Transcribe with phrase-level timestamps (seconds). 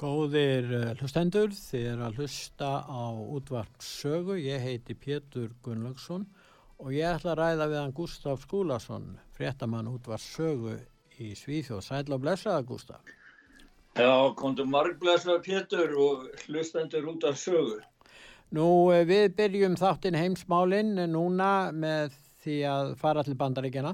[0.00, 4.38] Góðir eh, hlustendur, þið er að hlusta á útvart sögu.
[4.40, 6.24] Ég heiti Pétur Gunnlaugsson
[6.80, 10.78] og ég ætla að ræða við hann Gustaf Skúlason, fréttamann útvart sögu
[11.20, 11.82] í Svíþjóð.
[11.84, 13.12] Sæl og blessaða Gustaf.
[14.00, 14.08] Já,
[14.40, 17.82] kontum marg blessaða Pétur og hlustendur út af sögu.
[18.56, 23.92] Nú eh, við byrjum þáttinn heimsmálinn núna með því að fara til bandaríkjana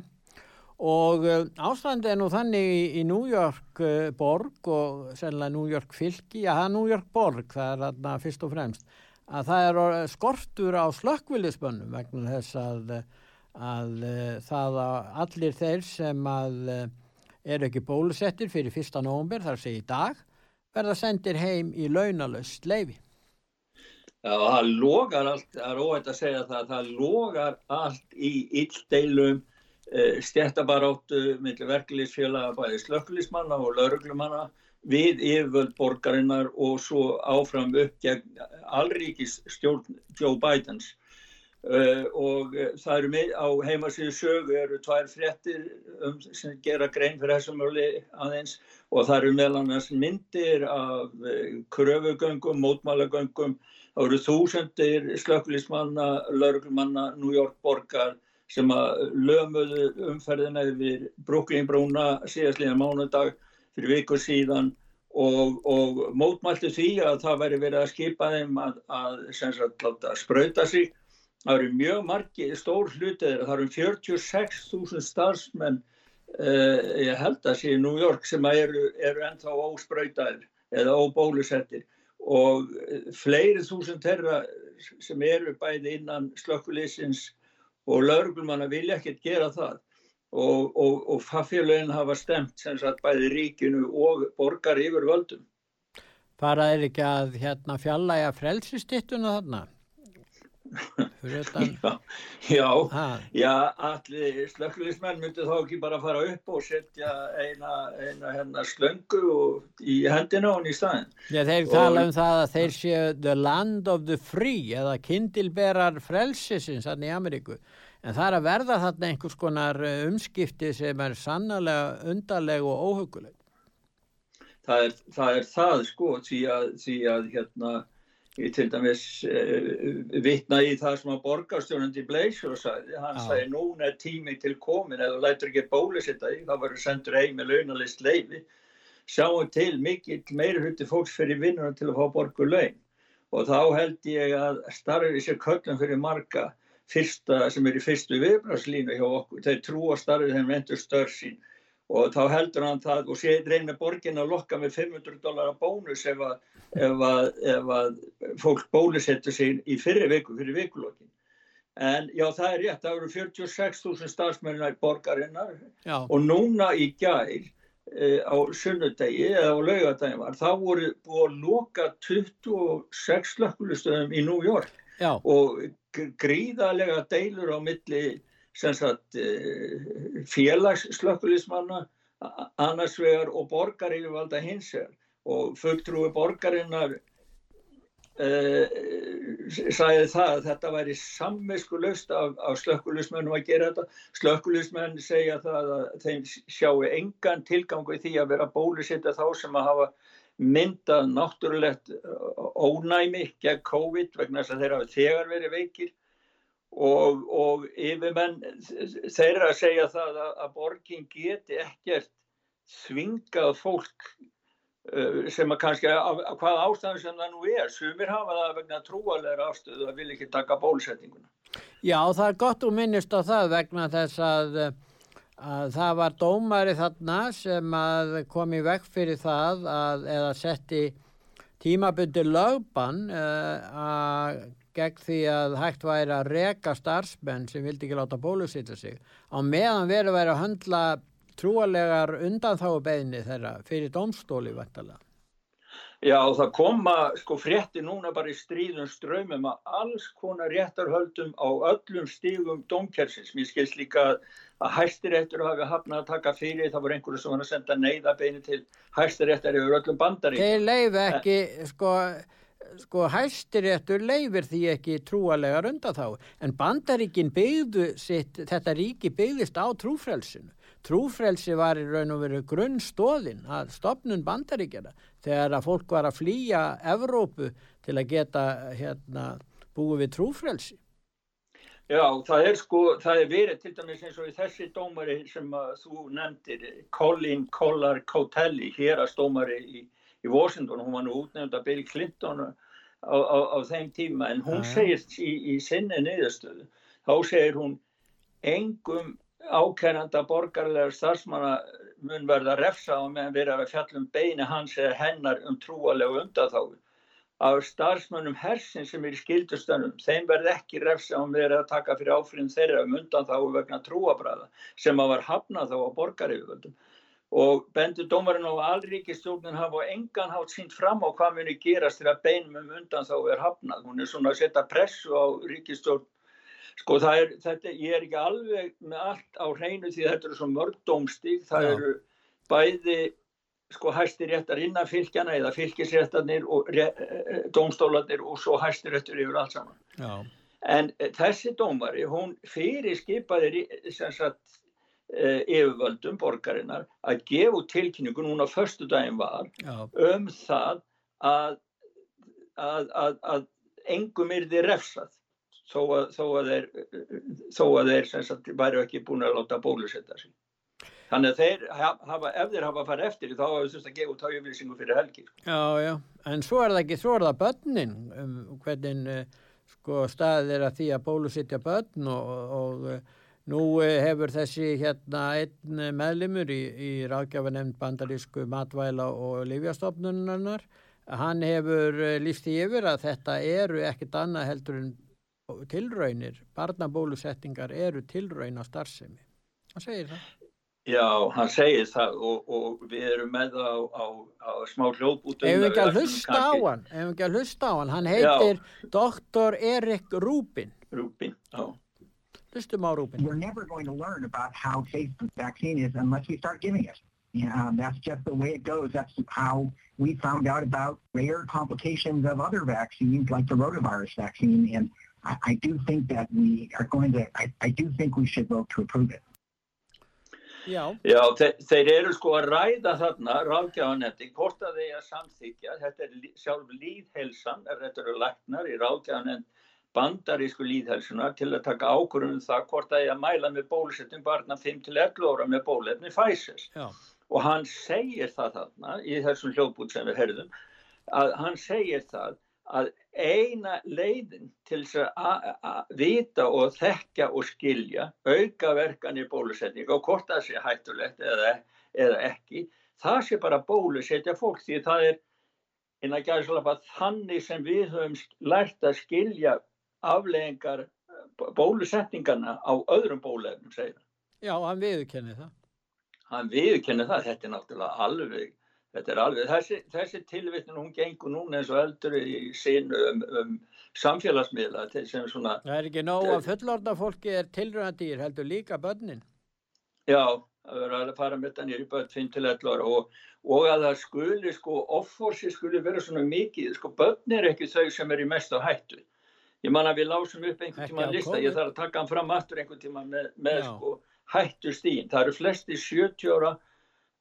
[0.76, 5.70] og uh, ástandi er nú þannig í, í New York uh, borg og sennilega New
[5.70, 9.48] York fylki, já það er New York borg það er þarna fyrst og fremst að
[9.48, 12.92] það er skortur á slökkviliðspönnum vegna þess að,
[13.58, 14.04] að
[14.46, 16.60] það að allir þeir sem að
[17.46, 20.20] eru ekki bólusettir fyrir fyrsta nógumber þar sé í dag
[20.76, 22.98] verða sendir heim í launalöst leifi.
[24.26, 28.32] Já, það logar allt, það er óhægt að segja það, það logar allt í
[28.62, 29.42] illdeilum
[29.94, 34.48] Eh, stjættabaróttu millir verkefliðsfélaga bæði slökkulismanna og lauruglumanna
[34.90, 38.40] við yfirvöld borgarinnar og svo áfram upp gegn
[38.80, 40.94] allríkis stjórn Joe Bidens.
[41.66, 45.64] Uh, og uh, það eru með á heimasíðu sögu eru tvær fréttir
[45.98, 47.86] um, sem gera grein fyrir þessum möli
[48.26, 48.58] aðeins.
[48.90, 51.14] Og það eru meðlan þess myndir af
[51.74, 53.56] kröfugöngum, mótmálagöngum
[53.94, 58.14] það eru þúsendir slökkulismanna, lauruglumanna, New York borgar
[58.52, 63.32] sem að lömuðu umferðina yfir Brooklyn brúna síðastlega mánudag
[63.74, 64.70] fyrir vikur síðan
[65.16, 70.20] og, og mótmæltu því að það væri verið að skipa þeim að, að, sagt, að
[70.20, 70.92] spröyta sig.
[71.46, 77.74] Það eru mjög margi stór hlutið, það eru 46.000 starfsmenn uh, ég held að sé
[77.74, 80.46] í New York sem eru, eru ennþá óspröytaðir
[80.76, 81.84] eða óbólusettir
[82.26, 82.72] og
[83.14, 84.40] fleiri þúsund þeirra
[84.82, 87.28] sem eru bæði innan slökkulísins
[87.86, 89.76] og lauruglumanna vilja ekkert gera það
[90.32, 95.44] og, og, og faffélagin hafa stemt sem sagt bæði ríkinu og borgar yfir völdum.
[96.40, 99.62] Bara er ekki að hérna fjallæga frelsistittuna þarna?
[101.26, 101.42] já,
[102.48, 103.54] já, já
[103.88, 109.98] allir slökkluðismenn myndi þá ekki bara fara upp og setja eina, eina hennar slöngu í
[110.10, 111.08] hendina og hann í staðin.
[111.30, 114.98] Já, þeir og, tala um það að þeir séu the land of the free eða
[115.02, 117.58] kindilberar frelsisins hann í Ameríku.
[118.06, 122.86] En það er að verða þarna einhvers konar eh, umskipti sem er sannlega undarleg og
[122.90, 123.34] óhuguleg.
[124.66, 127.72] Það er það, er það sko, því að, því að hérna
[128.36, 129.68] Ég til dæmis uh,
[130.24, 133.22] vitna í það sem að borgarstjónandi Bleisjó sagði, hann ah.
[133.24, 137.38] sagði núna er tími til komin eða lætur ekki bólusitta í, þá verður sendur heim
[137.38, 138.42] með launalist leifi,
[139.08, 142.76] sjáum til mikill meiri hluti fólks fyrir vinnuna til að fá borgu laun
[143.32, 146.46] og þá held ég að starfið sér köllum fyrir marga.
[146.86, 151.16] Fyrsta, sem er í fyrstu viðbragslínu hjá okkur, þeir trú að starfið þeim endur störf
[151.16, 151.40] sín
[151.88, 155.58] og þá heldur hann það og sé reynir borgin að lokka með 500 dólar að
[155.62, 156.38] bónus ef að,
[156.74, 158.00] ef að, ef að
[158.42, 161.10] fólk bólusettur sig í fyrir viku, fyrir vikulokkin.
[161.76, 165.52] En já það er rétt, það eru 46.000 starfsmennar borgarinnar
[165.84, 165.98] já.
[166.00, 171.36] og núna í gær e, á sunnudegi eða á laugadagin var, þá voru búið að
[171.44, 175.12] loka 26 slökkulustöðum í New York já.
[175.20, 175.60] og
[176.18, 178.06] gríðarlega deilur á milli
[178.64, 181.86] Eh, félagsslökkulismanna
[182.56, 184.94] annars vegar og borgar yfirvalda hins vegar
[185.26, 186.94] og fulltrúi borgarinnar
[188.22, 188.66] uh,
[189.50, 193.84] sagði það að þetta væri samvisku löst af, af slökkulismennum að gera þetta.
[194.20, 199.58] Slökkulismenn segja það að þeim sjáu engan tilgangu í því að vera bólusitta þá sem
[199.58, 199.90] að hafa
[200.40, 201.92] myndað náttúrulegt
[202.56, 205.94] ónæmi gegn COVID vegna þess að þeir hafa þegar verið veikir
[206.76, 208.40] og, og yfirmenn
[209.08, 212.10] þeirra að segja það að, að borgin geti ekkert
[212.82, 214.08] þvingað fólk
[214.92, 218.58] uh, sem að kannski af, af hvað ástæðan sem það nú er sumir hafa það
[218.58, 221.30] vegna trúalega afstöðu að vil ekki taka bólusetninguna.
[221.86, 224.60] Já, það er gott að minnist á það vegna þess að,
[225.54, 227.80] að það var dómari þarna sem
[228.28, 230.84] kom í vekk fyrir það að, eða setti
[231.62, 234.44] tímabundi lögbann uh, að
[234.76, 239.00] gegn því að hægt væri að reka starfsmenn sem vildi ekki láta bólusýta sig
[239.32, 240.84] á meðan verið að vera að handla
[241.36, 245.00] trúalegar undanþáu beðni þeirra fyrir domstóli vantalega.
[246.04, 251.48] Já, það koma sko frétti núna bara í stríðum ströymum að alls konar réttarhöldum á
[251.72, 253.32] öllum stígum domkjærsins.
[253.34, 254.04] Mér skilst líka
[254.60, 258.44] að hæstiréttur hafi hafnað að taka fyrir, það voru einhverju sem var að senda neyðabeini
[258.44, 258.60] til
[258.98, 260.40] hæstiréttar yfir öllum bandari.
[260.40, 261.38] Þeir leif ekki,
[261.72, 261.94] sko,
[262.82, 269.66] sko hæstiréttur leifir því ekki trúalegar undanþáu, en bandaríkin byggðu sitt, þetta ríki byggðist á
[269.74, 270.52] trúfrelsinu
[270.86, 274.92] trúfrelsi var í raun og veru grunnstóðin að stopnun bandaríkjana
[275.24, 276.64] þegar að fólk var að flýja
[276.94, 277.50] Evrópu
[277.86, 278.44] til að geta
[278.78, 279.24] hérna,
[279.74, 280.76] búið við trúfrelsi.
[281.86, 285.52] Já, það er sko, það er verið til dæmis eins og þessi dómari sem
[285.82, 289.84] þú nefndir, Colin Collar Cotelli, hér að stómari í,
[290.26, 292.50] í Washington, hún var nú útnefnd að Bill Clinton á,
[293.06, 296.66] á, á þeim tíma, en hún segist í, í sinni niðurstöðu,
[297.06, 297.78] þá segir hún
[298.46, 299.14] engum
[299.46, 301.60] ákæranda borgarlegar starfsmanna
[302.02, 306.76] mun verða refsa og meðan verða að fjallum beini hans eða hennar um trúalegu undatháðu.
[307.46, 311.96] Af starfsmönnum hersin sem er í skildustönnum, þeim verð ekki refsa og verða að taka
[311.98, 314.48] fyrir áfrinn þeirra um undatháðu vegna trúabræða
[314.84, 316.76] sem að var hafnað þá á borgaryfjöldum.
[317.34, 322.20] Og bendur dómarinn á allríkistjórnun hafa engan hátt sínt fram á hvað muni gerast þegar
[322.22, 323.82] beinum um undatháðu er hafnað.
[323.82, 326.06] Hún er svona að setja pressu á ríkistjórn
[326.76, 330.38] Sko það er, þetta, ég er ekki alveg með allt á hreinu því þetta eru
[330.38, 331.70] svo mörg dómstík, það Já.
[331.72, 331.92] eru
[332.52, 332.98] bæði
[333.74, 336.90] sko hæstir réttar innan fylgjana eða fylgisréttarnir og re,
[337.56, 339.78] dómstólanir og svo hæstir réttur yfir allt saman.
[339.98, 340.12] Já.
[340.76, 343.64] En þessi dómari, hún fyrir skipaði
[343.94, 344.60] sem sagt
[345.14, 349.86] yfirvöldum borgarinnar að gefa tilkynningu núna förstu daginn var Já.
[349.86, 350.80] um það
[351.22, 351.60] að,
[352.56, 353.46] að, að, að
[353.86, 355.12] engum er þið refsað
[355.70, 356.66] þó að, þó að þeir,
[357.54, 360.34] þó að þeir sagt, væru ekki búin að láta bólusetta sig.
[361.06, 364.14] Þannig að þeir hafa, ef þeir hafa að fara eftir þá hafa þess að gefa
[364.14, 365.26] út ájöflýsingu fyrir helgi.
[365.26, 365.42] Sko.
[365.46, 365.92] Já, já,
[366.32, 367.92] en svo er það ekki, það börnin,
[368.22, 368.32] um,
[368.64, 369.44] hvernig uh,
[369.76, 372.88] sko staðið er að því að bólusittja börn og, og,
[373.52, 380.66] nú uh, hefur þessi hérna einn meðlimur í, í ráðgjafanemnd bandarísku matvæla og livjastofnunarnar,
[381.06, 384.94] hann hefur líst í yfir að þetta eru ekkit annað heldur en
[385.70, 389.22] tilraunir, barnabólusettingar eru tilraun á starfsemi.
[389.74, 390.26] Hann segir það.
[390.86, 394.06] Já, hann segir það og, og við erum með það á, á,
[394.38, 395.48] á smá hljóðbútum.
[395.48, 398.10] Ef við ekki að hlusta á hann, ef við ekki að hlusta á hann, hann
[398.10, 398.90] heitir já.
[398.94, 399.58] Dr.
[399.74, 400.70] Erik Rúbin.
[400.94, 401.64] Rúbin, já.
[402.56, 403.20] Hlustum á Rúbin.
[403.20, 406.84] We're never going to learn about how safe the vaccine is unless we start giving
[406.84, 406.98] it.
[407.32, 408.90] Yeah, that's just the way it goes.
[408.92, 414.74] That's how we found out about rare complications of other vaccines like the rotavirus vaccine
[414.74, 414.90] and
[415.22, 418.48] I, I do think that we are going to, I, I do think we should
[418.48, 419.22] vote to approve it.
[420.66, 425.76] Já, Já þe þeir eru sko að ræða þarna ráðgjáðanetti hvort að þeir að samþykja,
[425.82, 429.44] þetta er sjálf líðhelsan, ef þetta eru læknar í ráðgjáðanett
[429.96, 434.56] bandarísku líðhelsunar til að taka ákvörðunum það hvort að þeir að mæla með bólusettum barna
[434.60, 436.64] 5-11 ára með bólefni Pfizer.
[436.76, 436.88] Já.
[437.30, 440.50] Og hann segir það þarna í þessum hljóðbút sem við herðum,
[441.20, 444.82] að hann segir það að eina leiðin til
[445.16, 451.54] að vita og þekka og skilja aukaverkan í bólusetning og hvort það sé hættulegt eða,
[451.94, 452.66] eða ekki,
[453.02, 455.22] það sé bara bólusetja fólk því það er
[456.04, 458.18] eina gæðslapa þannig sem við höfum
[458.50, 459.56] lært að skilja
[460.14, 460.86] afleggingar
[461.56, 464.04] bólusetningarna á öðrum bólefnum, segir það.
[464.46, 465.50] Já, hann viðkenni það.
[466.30, 468.54] Hann viðkenni það, þetta er náttúrulega alveg
[468.96, 473.22] Þetta er alveg, þessi, þessi tilvittin hún gengur núna eins og eldur í sinu um,
[473.40, 473.50] um
[474.00, 475.58] samfélagsmiðla sem svona...
[475.66, 479.20] Það er ekki nóg að fullorda fólki er tilröndýr, heldur líka börnin.
[480.08, 480.22] Já,
[480.64, 484.54] það verður að fara með þetta nýri börn 5-11 ára og, og að það skuli,
[484.56, 488.56] sko, offorsi skuli vera svona mikið, sko, börn er ekki þau sem er í mest
[488.56, 489.02] á hættu.
[489.66, 492.30] Ég man að við lásum upp einhvern tíma lista, ég þarf að taka hann fram
[492.34, 493.96] aftur einhvern tíma með, með sko,
[494.34, 495.10] hættu stín.
[495.10, 496.54] Það eru flesti 70 ára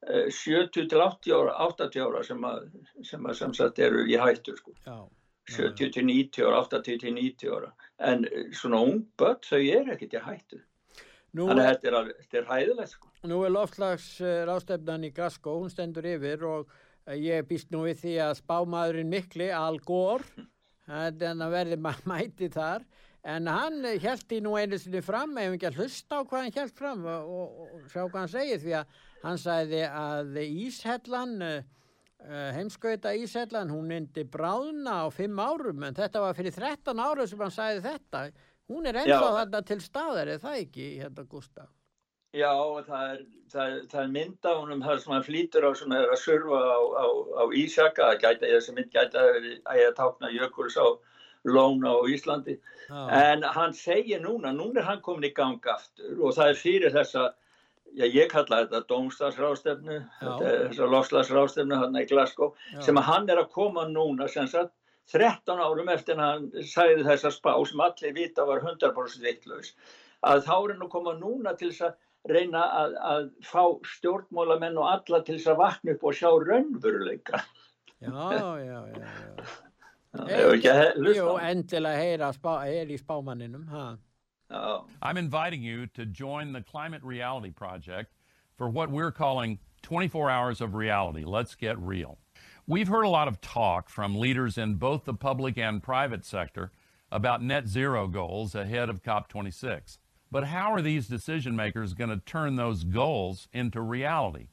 [0.06, 2.66] 70 til 80 ára, 80 ára sem að,
[3.02, 4.74] sem að sem sagt eru í hættu sko.
[4.86, 4.98] Já,
[5.56, 7.72] 70 til 90 ára, 80 til 90 ára.
[7.98, 10.62] En eh, svona ungbött þau er ekkert í hættu.
[11.36, 13.10] Nú Þannig að þetta er, þetta er hæðilegt sko.
[13.26, 14.10] Nú er loftlags
[14.48, 16.70] rástefnan í Glasgow, hún stendur yfir og
[17.12, 20.46] ég býst nú við því að spámaðurinn mikli, Al Gore,
[20.86, 21.78] þannig að verði
[22.12, 22.84] mæti þar,
[23.26, 26.58] en hann held í nú einu sinni fram, ef ekki að hlusta á hvað hann
[26.60, 31.34] held fram og, og, og sjá hvað hann segið, því að hann sagði að Íshellan,
[31.46, 37.30] uh, heimskauta Íshellan, hún myndi bráðna á fimm árum, en þetta var fyrir 13 árum
[37.30, 38.26] sem hann sagði þetta.
[38.66, 41.75] Hún er ennþá þetta til staðar, er það ekki, hérna Gustaf?
[42.36, 42.52] Já,
[42.86, 43.20] það er,
[43.52, 46.80] það, það er mynd á húnum þar sem hann flýtur á svona að surfa á,
[47.00, 47.06] á,
[47.40, 48.10] á Ísjaka,
[48.60, 50.86] sem mynd gæta að ég tákna Jökuls á
[51.46, 52.58] Lóna á Íslandi,
[52.90, 53.08] ah.
[53.30, 56.96] en hann segir núna, núna er hann komin í gang aftur og það er fyrir
[56.96, 57.28] þessa
[57.96, 62.80] Já, ég kalla þetta Dómstagsrástefnu, þessar lofslagsrástefnu hann í Glasgow, Já.
[62.88, 64.74] sem að hann er að koma núna sem sagt
[65.14, 69.72] 13 árum eftir að hann sæði þessa spá sem allir vita var 100% vittlaus,
[70.26, 71.96] að þá er hann að koma núna til þess að
[72.30, 73.62] reyna að, að fá
[73.96, 77.42] stjórnmólamenn og alla til þess að vakna upp og sjá raunveruleika.
[78.00, 79.46] Já, já, já, já.
[80.16, 81.14] Það er ekki að hlusta.
[81.20, 83.66] Jú, endilega heyra spá, heyr í spámanninum.
[84.50, 84.84] Oh.
[85.02, 88.12] I'm inviting you to join the Climate Reality Project
[88.56, 91.24] for what we're calling 24 Hours of Reality.
[91.24, 92.18] Let's get real.
[92.66, 96.72] We've heard a lot of talk from leaders in both the public and private sector
[97.12, 99.98] about net zero goals ahead of COP26.
[100.30, 104.48] But how are these decision makers going to turn those goals into reality?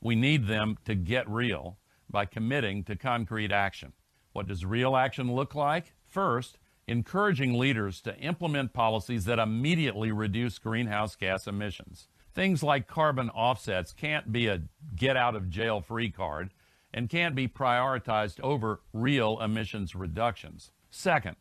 [0.00, 1.78] We need them to get real
[2.10, 3.92] by committing to concrete action.
[4.32, 5.94] What does real action look like?
[6.06, 12.08] First, encouraging leaders to implement policies that immediately reduce greenhouse gas emissions.
[12.34, 14.62] Things like carbon offsets can't be a
[14.94, 16.50] get out of jail free card
[16.94, 20.70] and can't be prioritized over real emissions reductions.
[20.90, 21.36] Second,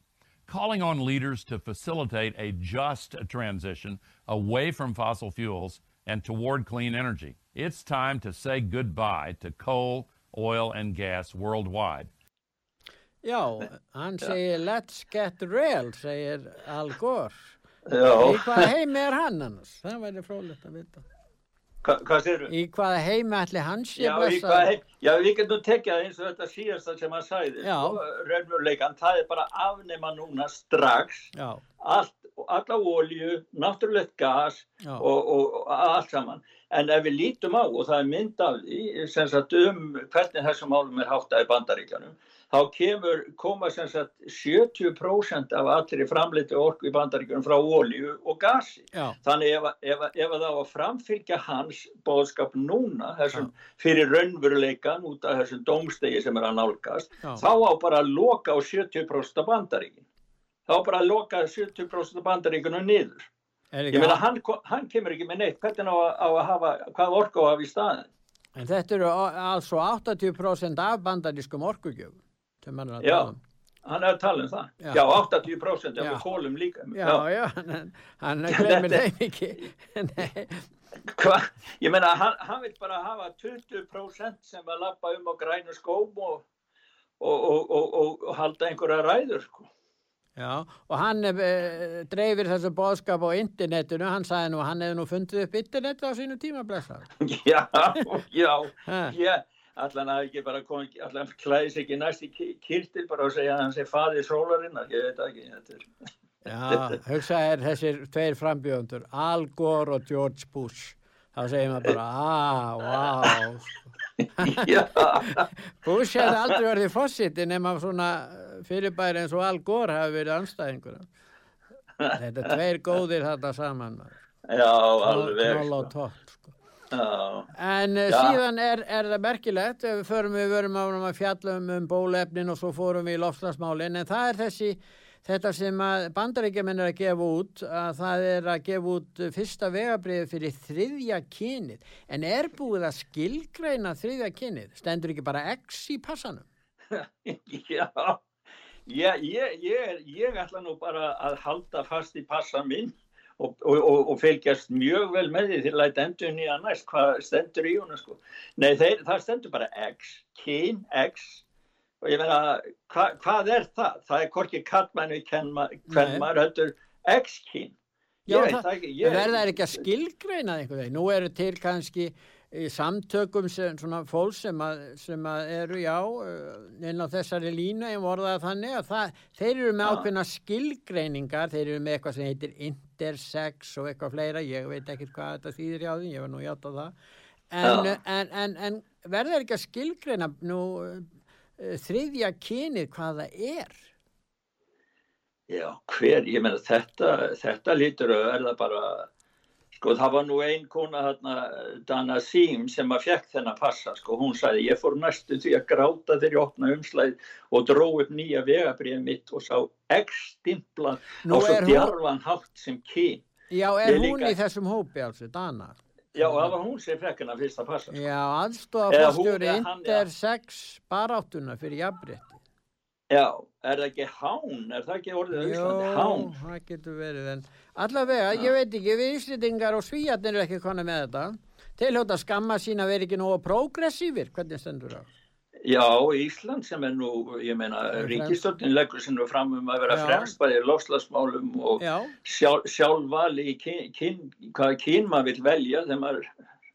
[0.47, 6.95] calling on leaders to facilitate a just transition away from fossil fuels and toward clean
[6.95, 7.35] energy.
[7.53, 12.07] It's time to say goodbye to coal, oil, and gas worldwide.
[13.25, 17.31] Já, hann segir let's get real, segir Al Gore.
[17.91, 18.13] Já.
[18.31, 19.73] Í hvaða heimi er hann annars?
[19.83, 21.03] Það væri frólægt að vita.
[21.87, 22.47] Hva, hvað sér þú?
[22.51, 24.81] Í hvaða heimi ætli hans sé heimi?
[25.05, 27.63] Já, við getum tekjað eins og þetta síðasta sem hann sæði.
[27.63, 27.77] Já.
[28.27, 31.21] Raunveruleikan, það er bara afnema núna strax.
[31.37, 31.53] Já.
[31.87, 32.11] Allt,
[32.47, 36.43] alla ólju, náttúrulegt gas og, og, allt saman.
[36.75, 40.43] En ef við lítum á, og það er mynd af því, sem sagt um hvernig
[40.43, 42.17] þessum málum er háttað í bandaríkjanum,
[42.51, 48.39] þá kemur, koma sem sagt 70% af allir framleiti orku í bandaríkunum frá ólíu og
[48.43, 48.83] gasi.
[48.91, 49.13] Já.
[49.23, 53.69] Þannig ef, ef, ef það á að framfylgja hans bóðskap núna, þessum Já.
[53.85, 57.31] fyrir raunveruleikan út af þessum dómstegi sem er að nálgast, Já.
[57.39, 60.06] þá á bara að loka á 70% af bandaríkin.
[60.67, 63.25] Þá bara að loka 70% af bandaríkunum niður.
[63.71, 67.43] Ég meina, hann, hann kemur ekki með neitt, hvernig á, á að hafa, hvað orku
[67.43, 68.13] á að hafa í staðin?
[68.57, 72.23] En þetta eru alls 80% af bandarískum orkugjöfum
[73.03, 73.35] já, um.
[73.83, 74.71] hann er að tala um það.
[74.83, 76.87] Já, já 80% ef við kólum líka.
[76.95, 77.93] Já, já, hann,
[78.23, 79.51] hann glemir þeim ekki.
[81.21, 81.37] Hva?
[81.83, 86.11] Ég menna, hann, hann vil bara hafa 20% sem að lappa um á grænu skóm
[86.15, 86.43] og,
[87.19, 87.97] og, og,
[88.27, 89.67] og halda einhverja ræður, sko.
[90.37, 91.31] Já, og hann e,
[92.11, 96.13] dreifir þessu bóðskap á internetinu, hann sagði nú, hann hefði nú fundið upp internet á
[96.13, 97.09] sínu tíma, blessaður.
[97.49, 97.63] Já,
[98.29, 98.53] já,
[99.17, 99.33] já,
[99.81, 102.29] allan að ekki bara koma, allan klæðis ekki næst í
[102.61, 106.15] kyrtil bara og segja að hann sé faði sólarinnar, ég veit ekki þetta er.
[106.47, 110.93] Já, hugsaðir þessir tveir frambjöndur, Al Gore og George Bush,
[111.33, 113.97] þá segir maður bara, ah, wow, sko.
[115.85, 118.07] Bush hefði aldrei verið fósitt nema svona
[118.67, 121.01] fyrirbæri eins og Al Gore hafi verið anstæðingur.
[121.97, 124.01] Þetta er tveir góðir þetta saman.
[124.47, 125.63] Já, alveg.
[125.91, 126.53] Tótt, sko.
[126.91, 127.07] Já.
[127.59, 131.89] En uh, síðan er, er það merkilegt, við förum við verum að fjalla um, um
[131.89, 134.69] bólefnin og svo fórum við í lofslagsmálinn, en það er þessi,
[135.27, 135.83] þetta sem
[136.15, 141.19] bandaríkjaman er að gefa út, að það er að gefa út fyrsta vegabriði fyrir þriðja
[141.33, 146.47] kynið, en er búið að skilgreina þriðja kynið, stendur ekki bara X í passanum?
[147.67, 147.89] Já,
[148.87, 152.93] ég, ég, ég, ég ætla nú bara að halda fast í passan minn
[153.37, 157.19] og, og, og fylgjast mjög vel með því því að læta endur nýja næst hvað
[157.25, 158.17] stendur í hún sko.
[158.57, 161.27] Nei þeir, það stendur bara X, kyn, X
[162.03, 162.39] og ég meina
[162.93, 163.99] hva, hvað er það?
[164.07, 166.73] Það er korkið kattmænu hvern maður höldur
[167.17, 167.75] X-kyn.
[168.27, 170.97] Já, það, það verða er ekki að skilgreina veginn.
[170.97, 172.09] Nú eru til kannski
[172.47, 175.97] í samtökum sem, svona fólk sem, að, sem að eru já
[176.87, 181.63] inn á þessari línu en vorðaða þannig að það, þeir eru með ákveðna skilgreiningar, þeir
[181.65, 185.87] eru með eitthvað sem heitir intersex og eitthvað fleira, ég veit ekki hvað þetta þýðir
[185.87, 186.91] hjá því, ég var nú hjátt á það
[187.49, 187.97] En, Já.
[188.03, 193.77] en, en, en verður ekki að skilgreina nú uh, þriðja kynið hvað það er?
[195.47, 198.81] Já, hver, ég meina þetta, þetta lítur að verða bara,
[199.77, 201.33] sko það var nú ein kona hérna,
[201.87, 205.65] Dana Sím sem að fekk þennan passa, sko, hún sagði ég fór næstu því að
[205.69, 207.15] gráta ég opna umslæð
[207.53, 209.57] og dró upp nýja vegabrið mitt og sá
[209.93, 213.21] ekstimpla á svo er hún- hátt sem kyn.
[213.51, 214.31] Já, er Ég hún líka.
[214.31, 215.75] í þessum hópi alveg, Dana?
[216.17, 218.01] Já, það var hún sem fekk hennar fyrsta passa, sko.
[218.01, 219.77] Já, aðstofa já.
[219.77, 222.36] intersex baráttuna fyrir jafnrétti.
[223.07, 223.27] Já,
[223.63, 226.23] er það ekki hán, er það ekki orðið á Íslandi, hán?
[226.41, 227.43] það getur verið en
[227.85, 231.21] allavega, ég veit ekki, við Íslendingar og Svíjarnir eru ekki kona með þetta.
[231.79, 235.15] Tilhjóta skamma sín að vera ekki nógu progressífir, hvernig stendur það?
[235.67, 235.83] Já,
[236.19, 239.97] Ísland sem er nú, ég meina, er ríkistjórnin leggur sem nú fram um að vera
[239.97, 240.03] Já.
[240.09, 241.95] fremst bæði lofslagsmálum og Já,
[242.27, 244.21] sjálf, sjálfvali kyn, kyn,
[244.51, 246.29] hvaða kyn maður vil velja þegar maður,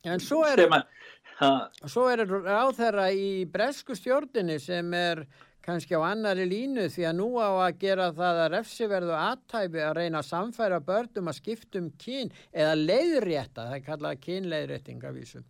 [0.09, 0.65] en svo er,
[1.87, 5.27] svo er ráþæra í bresku stjórninni sem er
[5.62, 9.97] kannski á annari línu því að nú á að gera það að refsiverðu aðtæfi að
[9.99, 15.14] reyna að samfæra börnum að skipta um kyn eða leiðrétta, það er kallað kynleiðrétting af
[15.19, 15.45] vísu.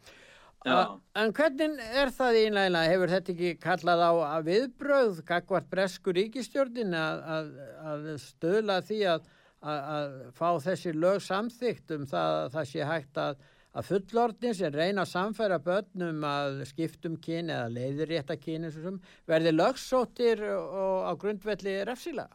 [0.63, 0.99] Já.
[1.19, 7.23] En hvernig er það einlega, hefur þetta ekki kallað á viðbröð gagvart bresku ríkistjórnin að,
[7.37, 7.49] að,
[7.91, 9.27] að stöðla því að,
[9.59, 13.43] að, að fá þessi lög samþygt um það að það sé hægt að,
[13.73, 18.87] að fullorðin sem reyna að samfæra börnum að skiptum kyn eða leiðrétta kyn eins og
[18.89, 22.29] sem verði lögsóttir á grundvelli refsila?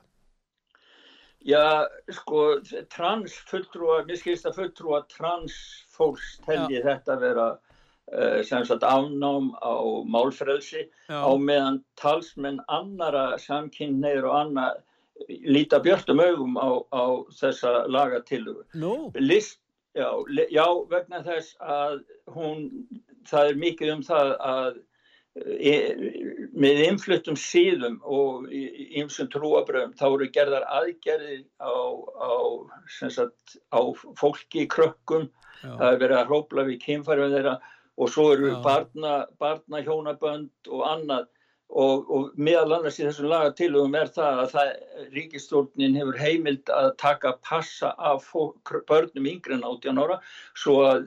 [1.47, 2.59] já, sko,
[2.91, 5.55] trans fulltrúa, mér skilst að fulltrúa trans
[5.93, 9.75] fólks telji þetta vera uh, sem sagt afnám á
[10.09, 14.83] málfrelsi á meðan talsmenn annara samkynneir og annað
[15.27, 18.67] líta björtum augum á, á þessa lagatillugu.
[18.77, 19.57] Nú, List,
[19.97, 20.09] já,
[20.53, 22.01] já, vegna þess að
[22.35, 22.67] hún,
[23.29, 24.79] það er mikið um það að
[25.37, 25.73] e,
[26.57, 31.73] með innfluttum síðum og ýmsum trúabröðum þá eru gerðar aðgerðir á,
[32.17, 32.31] á,
[32.87, 33.79] sagt, á
[34.19, 35.29] fólki í krökkum,
[35.63, 37.57] já, það er verið að hrópla við kynfærum þeirra
[37.97, 41.25] og svo eru barna, barna hjónabönd og annað
[41.67, 44.69] og, og meðal annars í þessum lagatilugum er það að það,
[45.15, 50.19] ríkistjórnin hefur heimild að taka passa af fólk, börnum yngri en 18 ára
[50.55, 51.03] svo að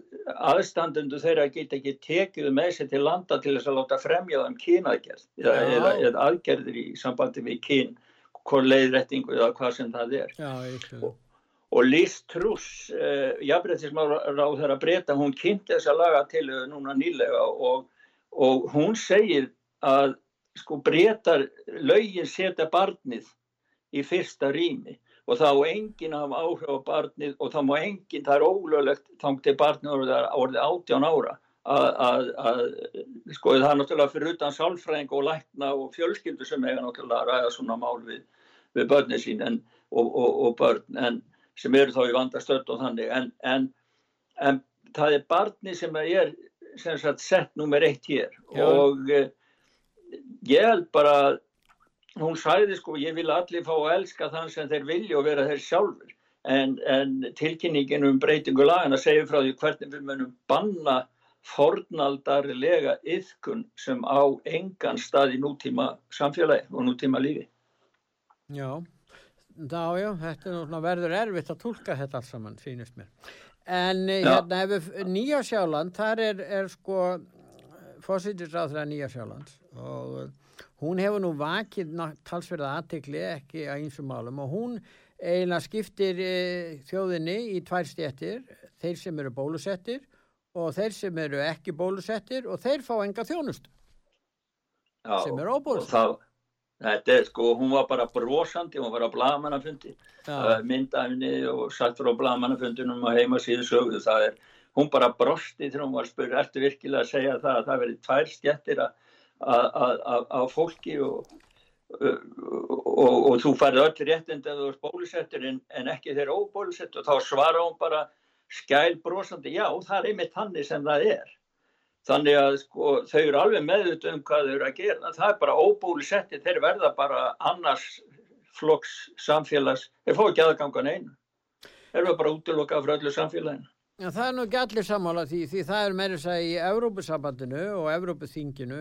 [0.53, 4.61] aðstandendu þeirra geta ekki tekið með sér til landa til þess að láta fremja þeim
[4.61, 7.99] kynaðgerð eða, eða, eða aðgerðir í sambandi við kyn,
[8.45, 11.19] hvað leiðrættingu eða hvað sem það er já, skilur.
[11.71, 17.87] og Liz Truss, uh, jafnbrettismáráð þeirra breyta, hún kynnti þessa laga til núna nýlega og,
[18.37, 19.49] og hún segir
[19.81, 20.19] að
[20.59, 23.29] sko breytar lögin setja barnið
[23.95, 24.97] í fyrsta rými
[25.31, 29.07] og það á enginn hafa áhrif á barnið og það má enginn, það er ólöglegt
[29.23, 31.37] þangt til barnið orðið, orðið 18 ára
[31.71, 32.29] að,
[33.37, 37.31] sko það er náttúrulega fyrir utan sálfræðing og lækna og fjölskyldu sem eiga náttúrulega að
[37.31, 38.23] ræða svona mál við,
[38.75, 39.61] við börnið sín en,
[39.91, 41.21] og, og, og börn en
[41.61, 43.69] sem eru þá í vandastöld og þannig en, en,
[44.41, 44.63] en
[44.97, 46.33] það er barni sem er
[46.79, 48.65] sem sagt sett nummer eitt hér Já.
[48.65, 49.29] og eh,
[50.49, 51.15] ég held bara
[52.21, 55.47] hún sæði sko ég vil allir fá að elska þann sem þeir vilja og vera
[55.49, 61.03] þeir sjálfur en, en tilkynningin um breytingu lagana segir frá því hvernig við munum banna
[61.47, 67.47] fornaldarlega yðkun sem á engan stað í nútíma samfélagi og nútíma lífi.
[68.51, 68.83] Já,
[69.57, 73.09] já, já, þetta er verður erfitt að tólka þetta alls saman, sýnist mér.
[73.71, 74.35] En eh, Já.
[74.35, 77.01] hérna, ef við Nýja Sjáland, þar er, er sko
[78.03, 80.33] fósittisráðra Nýja Sjáland og eh,
[80.83, 81.93] hún hefur nú vakið
[82.27, 84.79] talsverða aðtekli ekki að einsum málum og hún
[85.21, 86.33] eiginlega skiptir e,
[86.89, 88.41] þjóðinni í tvær stjettir,
[88.81, 90.01] þeir sem eru bólusettir
[90.57, 93.71] og þeir sem eru ekki bólusettir og þeir fá enga þjónustu.
[95.05, 95.93] Já, Sem er og óbólusett.
[95.93, 96.15] það,
[96.85, 99.95] þetta er sko, hún var bara brosandi, hún var á blagamannafundi,
[100.27, 104.35] Já, myndafni og satt frá blagamannafundinum á heimasíðu sögðu, það er,
[104.77, 108.03] hún bara brosti þegar hún var spurð, ertu virkilega að segja það að það verið
[108.09, 108.93] tvær skettir að,
[109.41, 111.27] að fólki og,
[112.01, 117.03] og, og, þú færði öll réttind ef þú ert bólusettur en, en ekki þeir óbólusettur
[117.03, 118.07] og þá svara hún bara
[118.51, 121.37] skæl brosandi, já það er einmitt þannig sem það er.
[122.09, 125.13] Þannig að sko, þau eru alveg meðut um hvað þau eru að gera.
[125.17, 127.85] Það er bara óbólusetti, þeir verða bara annars
[128.57, 131.13] flokks samfélags, þeir fá ekki aðgangan einu.
[131.93, 133.69] Þeir eru bara útilokað frá öllu samfélaginu.
[134.01, 136.53] Já, það er nú ekki allir sammála því, því það er meira þess að í
[136.71, 138.79] Evrópusambandinu og Evrópuþinginu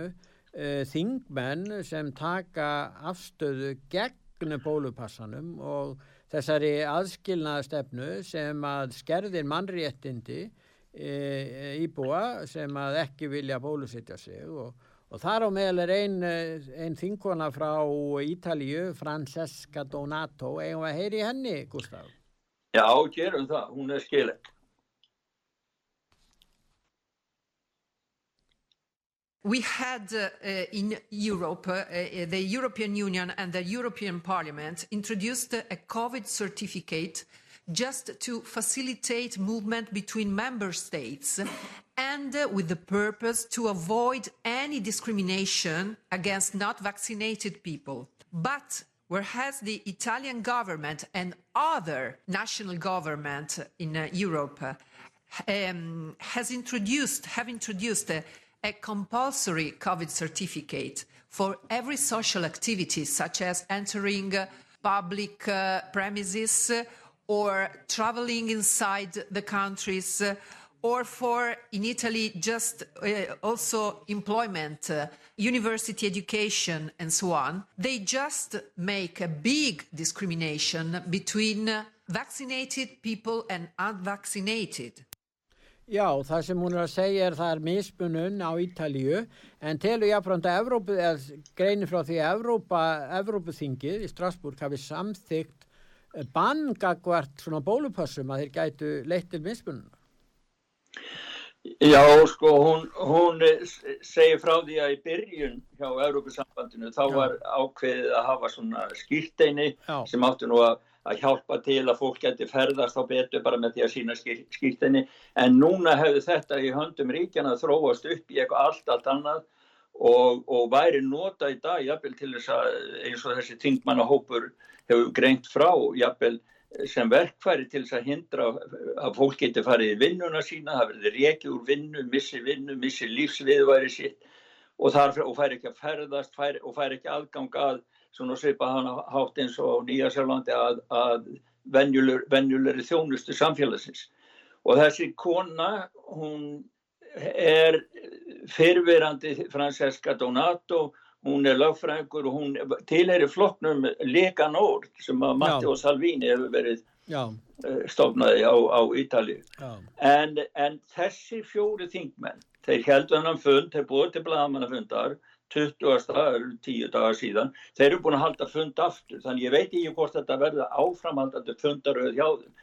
[0.56, 2.70] uh, þingmenn sem taka
[3.12, 5.98] afstöðu gegn bólupassanum og
[6.32, 10.46] þessari aðskilnaða stefnu sem að skerðir mannréttindi
[10.94, 11.10] e,
[11.84, 14.78] íbúa sem að ekki vilja bólusittja sig og,
[15.10, 17.84] og þar á meðal er einn ein þingona frá
[18.24, 22.08] Ítalíu, Francesca Donato, eigum að heyri henni, Gustaf?
[22.78, 24.54] Já, gerum það, hún er skileg.
[29.44, 31.86] We had uh, in Europe, uh,
[32.28, 37.24] the European Union and the European Parliament introduced a COVID certificate
[37.72, 41.40] just to facilitate movement between member states
[41.96, 48.10] and uh, with the purpose to avoid any discrimination against not vaccinated people.
[48.34, 54.62] But whereas the Italian government and other national government in uh, Europe
[55.48, 58.12] um, has introduced, have introduced
[58.64, 64.34] a compulsory COVID certificate for every social activity, such as entering
[64.82, 66.72] public uh, premises
[67.28, 70.22] or traveling inside the countries,
[70.82, 77.64] or for in Italy just uh, also employment, uh, university education, and so on.
[77.78, 81.70] They just make a big discrimination between
[82.08, 85.06] vaccinated people and unvaccinated.
[85.90, 89.24] Já, það sem hún er að segja er það er mismunun á Ítalíu
[89.66, 90.98] en telur jáfnframt að Evrópu,
[91.58, 92.44] greinir frá því að
[93.20, 95.66] Evrópuþingið í Strasbourg hafi samþygt
[96.36, 99.98] banngagvart svona bólupassum að þeir gætu leitt til mismununa?
[101.84, 103.42] Já, sko, hún, hún
[104.06, 109.68] segir frá því að í byrjun hjá Európa-sambandinu þá var ákveðið að hafa svona skýrteini
[110.08, 113.78] sem áttu nú að, að hjálpa til að fólk geti ferðast á betu bara með
[113.78, 115.06] því að sína skýr, skýrteini
[115.42, 119.42] en núna hefur þetta í höndum ríkjana þróast upp í eitthvað allt, allt annað
[120.00, 122.70] og, og væri nota í dag jafnvel til þess að
[123.10, 124.52] eins og þessi tingmannahópur
[124.92, 126.38] hefur greint frá jafnvel
[126.88, 128.50] sem verkfæri til þess að hindra
[129.02, 133.10] að fólk geti farið í vinnuna sína, það verður reiki úr vinnu, missi vinnu, missi
[133.10, 134.20] lífsviðværi sitt
[134.78, 137.82] og, þar, og fær ekki að ferðast fær, og fær ekki aðgang að
[138.16, 141.30] svona svipa hann hátt eins og Nýja Sjálflandi að, að
[141.70, 144.08] venjulegri þjónustu samfélagsins.
[144.66, 146.64] Og þessi kona, hún
[147.16, 147.80] er
[148.50, 150.90] fyrfirandi Francesca Donato
[151.26, 156.84] hún er lögfræðingur og hún tilheyri flokknum Lega Nord sem að Matteo Salvini hefur verið
[157.12, 157.34] uh,
[157.92, 159.40] stofnaði á, á Ítali
[159.98, 165.18] en, en þessi fjóri þingmenn þeir heldur hann fund, þeir búið til blagamannafundar
[165.54, 166.58] 20.
[166.66, 170.18] tíu dagar síðan þeir eru búin að halda fund aftur þannig ég veit ekki hvort
[170.18, 172.54] þetta verða áframhaldandi fundaröð hjá þeim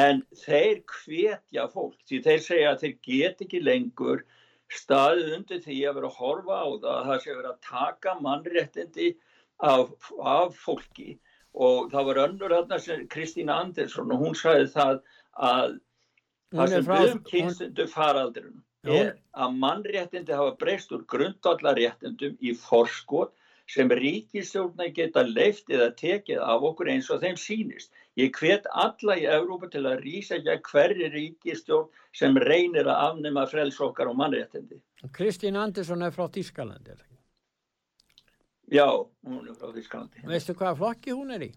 [0.00, 4.24] en þeir hvetja fólk því þeir segja að þeir get ekki lengur
[4.72, 8.14] staðið undir því að vera að horfa á það að það sé verið að taka
[8.26, 9.10] mannréttindi
[9.62, 11.16] af, af fólki
[11.56, 14.98] og það var önnur þarna sem Kristína Andersson og hún sagði það
[15.48, 15.76] að
[16.56, 23.34] það sem við um kynstundu faraldurinn er að mannréttindi hafa breyst úr grundallaréttindum í forskot
[23.66, 27.90] sem ríkistjórna geta leift eða tekið af okkur eins og þeim sínist.
[28.16, 33.02] Ég hvet alla í Európa til að rýsa ekki að hverju ríkistjórn sem reynir að
[33.10, 34.78] afnema frelsokkar og mannréttindi.
[35.12, 37.20] Kristín Andersson er frá Þískalandi, er það ekki?
[38.78, 38.86] Já,
[39.26, 40.24] hún er frá Þískalandi.
[40.30, 41.50] Veistu hvaða flokki hún er í?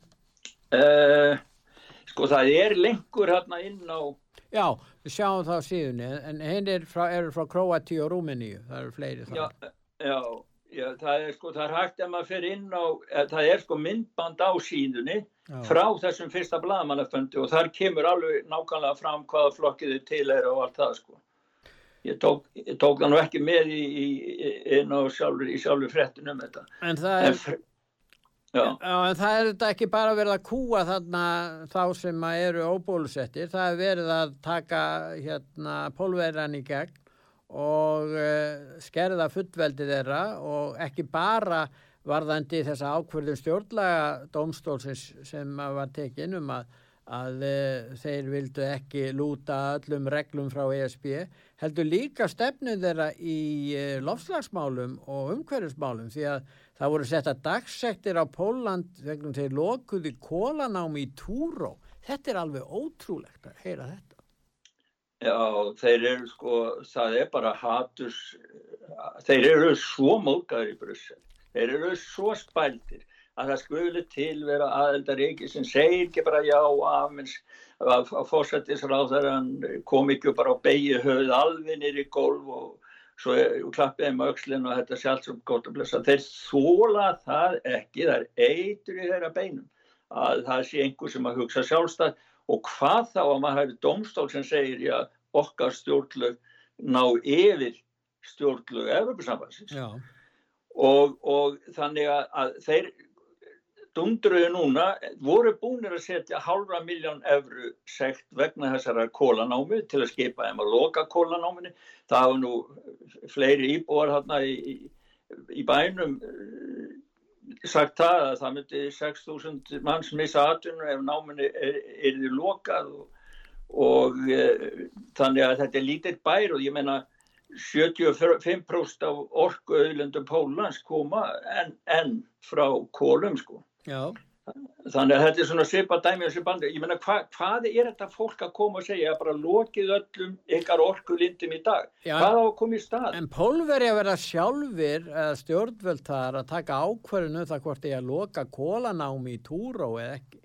[0.75, 1.37] Uh,
[2.09, 4.01] sko það er lengur hérna inn á...
[4.49, 4.65] Já,
[5.05, 7.03] við sjáum það á síðunni, en henn er frá,
[7.35, 9.41] frá Kroati og Rúmeníu, það eru fleiri það.
[9.41, 9.71] Já,
[10.05, 10.21] já.
[10.69, 12.85] Já, það er sko, það er hægt að maður fyrir inn á,
[13.31, 15.15] það er sko myndband á síðunni
[15.49, 15.61] Já.
[15.65, 20.61] frá þessum fyrsta blagamannaföndi og þar kemur alveg nákvæmlega fram hvaða flokkiðu til er og
[20.67, 21.17] allt það sko.
[22.05, 24.05] Ég tók, ég tók það nú ekki með í, í,
[25.17, 26.63] sjálfur, í sjálfur frettin um þetta.
[26.85, 27.65] En það er, en,
[28.49, 28.63] Já.
[28.81, 31.25] En það er þetta ekki bara verið að kúa þarna
[31.69, 34.81] þá sem eru óbólusettir, það er verið að taka
[35.19, 36.95] hérna pólverðan í gegn
[37.49, 41.63] og uh, skerða fullveldi þeirra og ekki bara
[42.09, 46.69] varðandi þessa ákverðum stjórnlaga dómstólsins sem var tekinn um að,
[47.09, 51.07] að uh, þeir vildu ekki lúta öllum reglum frá ESB
[51.61, 53.39] heldur líka stefnum þeirra í
[53.73, 60.13] uh, lofslagsmálum og umhverfismálum því að það voru setta dagsektir á Póland þegar þeir lokuði
[60.21, 61.75] kólanám í Túró.
[62.05, 64.19] Þetta er alveg ótrúlegt að heyra þetta.
[65.19, 65.35] Já,
[65.81, 68.19] þeir eru sko, það er bara haturs,
[69.27, 71.17] þeir eru svo mókaður í Brussel,
[71.51, 73.03] þeir eru svo spældir
[73.39, 77.37] að það skuli til vera aðeldaríki sem segir ekki bara já afmins
[77.79, 82.69] að fórsættisráðarann kom ekki bara á beigju höfuð alveg nýri gólf og
[83.19, 83.35] svo
[83.75, 86.03] klappiði með aukslinn og þetta sjálfs um gott að blessa.
[86.03, 89.67] Þeir þóla það ekki, það er eitur í þeirra beinum
[90.09, 94.29] að það sé einhver sem að hugsa sjálfstæð og hvað þá að maður hefur domstól
[94.31, 94.95] sem segir já,
[95.37, 96.39] okkar stjórnlög
[96.79, 97.75] ná yfir
[98.25, 99.75] stjórnlög Evropasambansins
[100.75, 102.89] og, og þannig að þeir
[103.97, 104.85] dundruðu núna
[105.23, 110.63] voru búinir að setja halvra miljón efru sekt vegna þessara kólanámi til að skipa þeim
[110.63, 111.73] að loka kólanáminni
[112.09, 112.53] það hafa nú
[113.33, 114.75] fleiri íbúar hérna í, í,
[115.61, 116.89] í bænum eh,
[117.65, 122.91] sagt það að það myndi 6.000 manns missa aðtunum ef náminni er, er því lokað
[122.93, 123.07] og,
[123.85, 124.43] og e,
[125.17, 126.99] þannig að þetta er lítill bær og ég menna
[127.73, 131.23] 75% af orku auðlundum Pólans koma
[131.57, 134.01] en, en frá kólum sko Já.
[134.89, 136.69] Þannig að þetta er svona svipa dæmi og svipa andri.
[136.73, 140.31] Ég menna hva, hvað er þetta fólk að koma og segja að bara lokið öllum
[140.57, 141.89] ykkar orkulindum í dag?
[142.07, 143.09] Já, hvað á að koma í stað?
[143.19, 145.09] En pólveri að vera sjálfur
[145.43, 150.15] stjórnvöld þar að taka ákverðinu um það hvort ég að loka kólanámi í túró eða
[150.17, 150.41] ekki.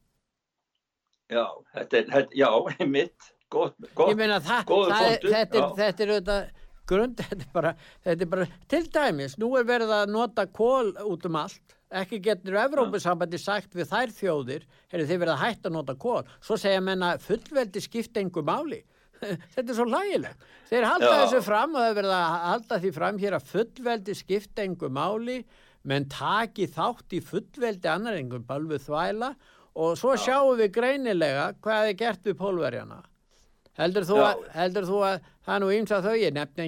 [1.33, 1.47] Já,
[1.79, 2.51] þetta er, þetta, já,
[2.99, 6.51] mitt, gott, gott, ég meina það, það er, þetta er, þetta er auðvitað
[6.91, 7.73] grund, þetta er bara,
[8.05, 12.21] þetta er bara, til dæmis, nú er verið að nota kól út um allt ekki
[12.25, 16.59] getur Evrópusambandi sagt við þær þjóðir, hefur þið verið að hætta að nota kól, svo
[16.61, 18.81] segja menna fullveldi skipta engu máli.
[19.55, 21.17] Þetta er svo lægilegt, þeir halda Já.
[21.23, 25.39] þessu fram og það verið að halda því fram hér að fullveldi skipta engu máli.
[25.85, 29.35] Menn taki þátt í fullveldi annar engum balvu þvæla.
[29.75, 30.23] Og svo Já.
[30.29, 33.03] sjáum við greinilega hvað er gert við pólverjana.
[33.79, 36.67] Heldur þú, að, heldur þú að það nú ímsa þau, ég nefn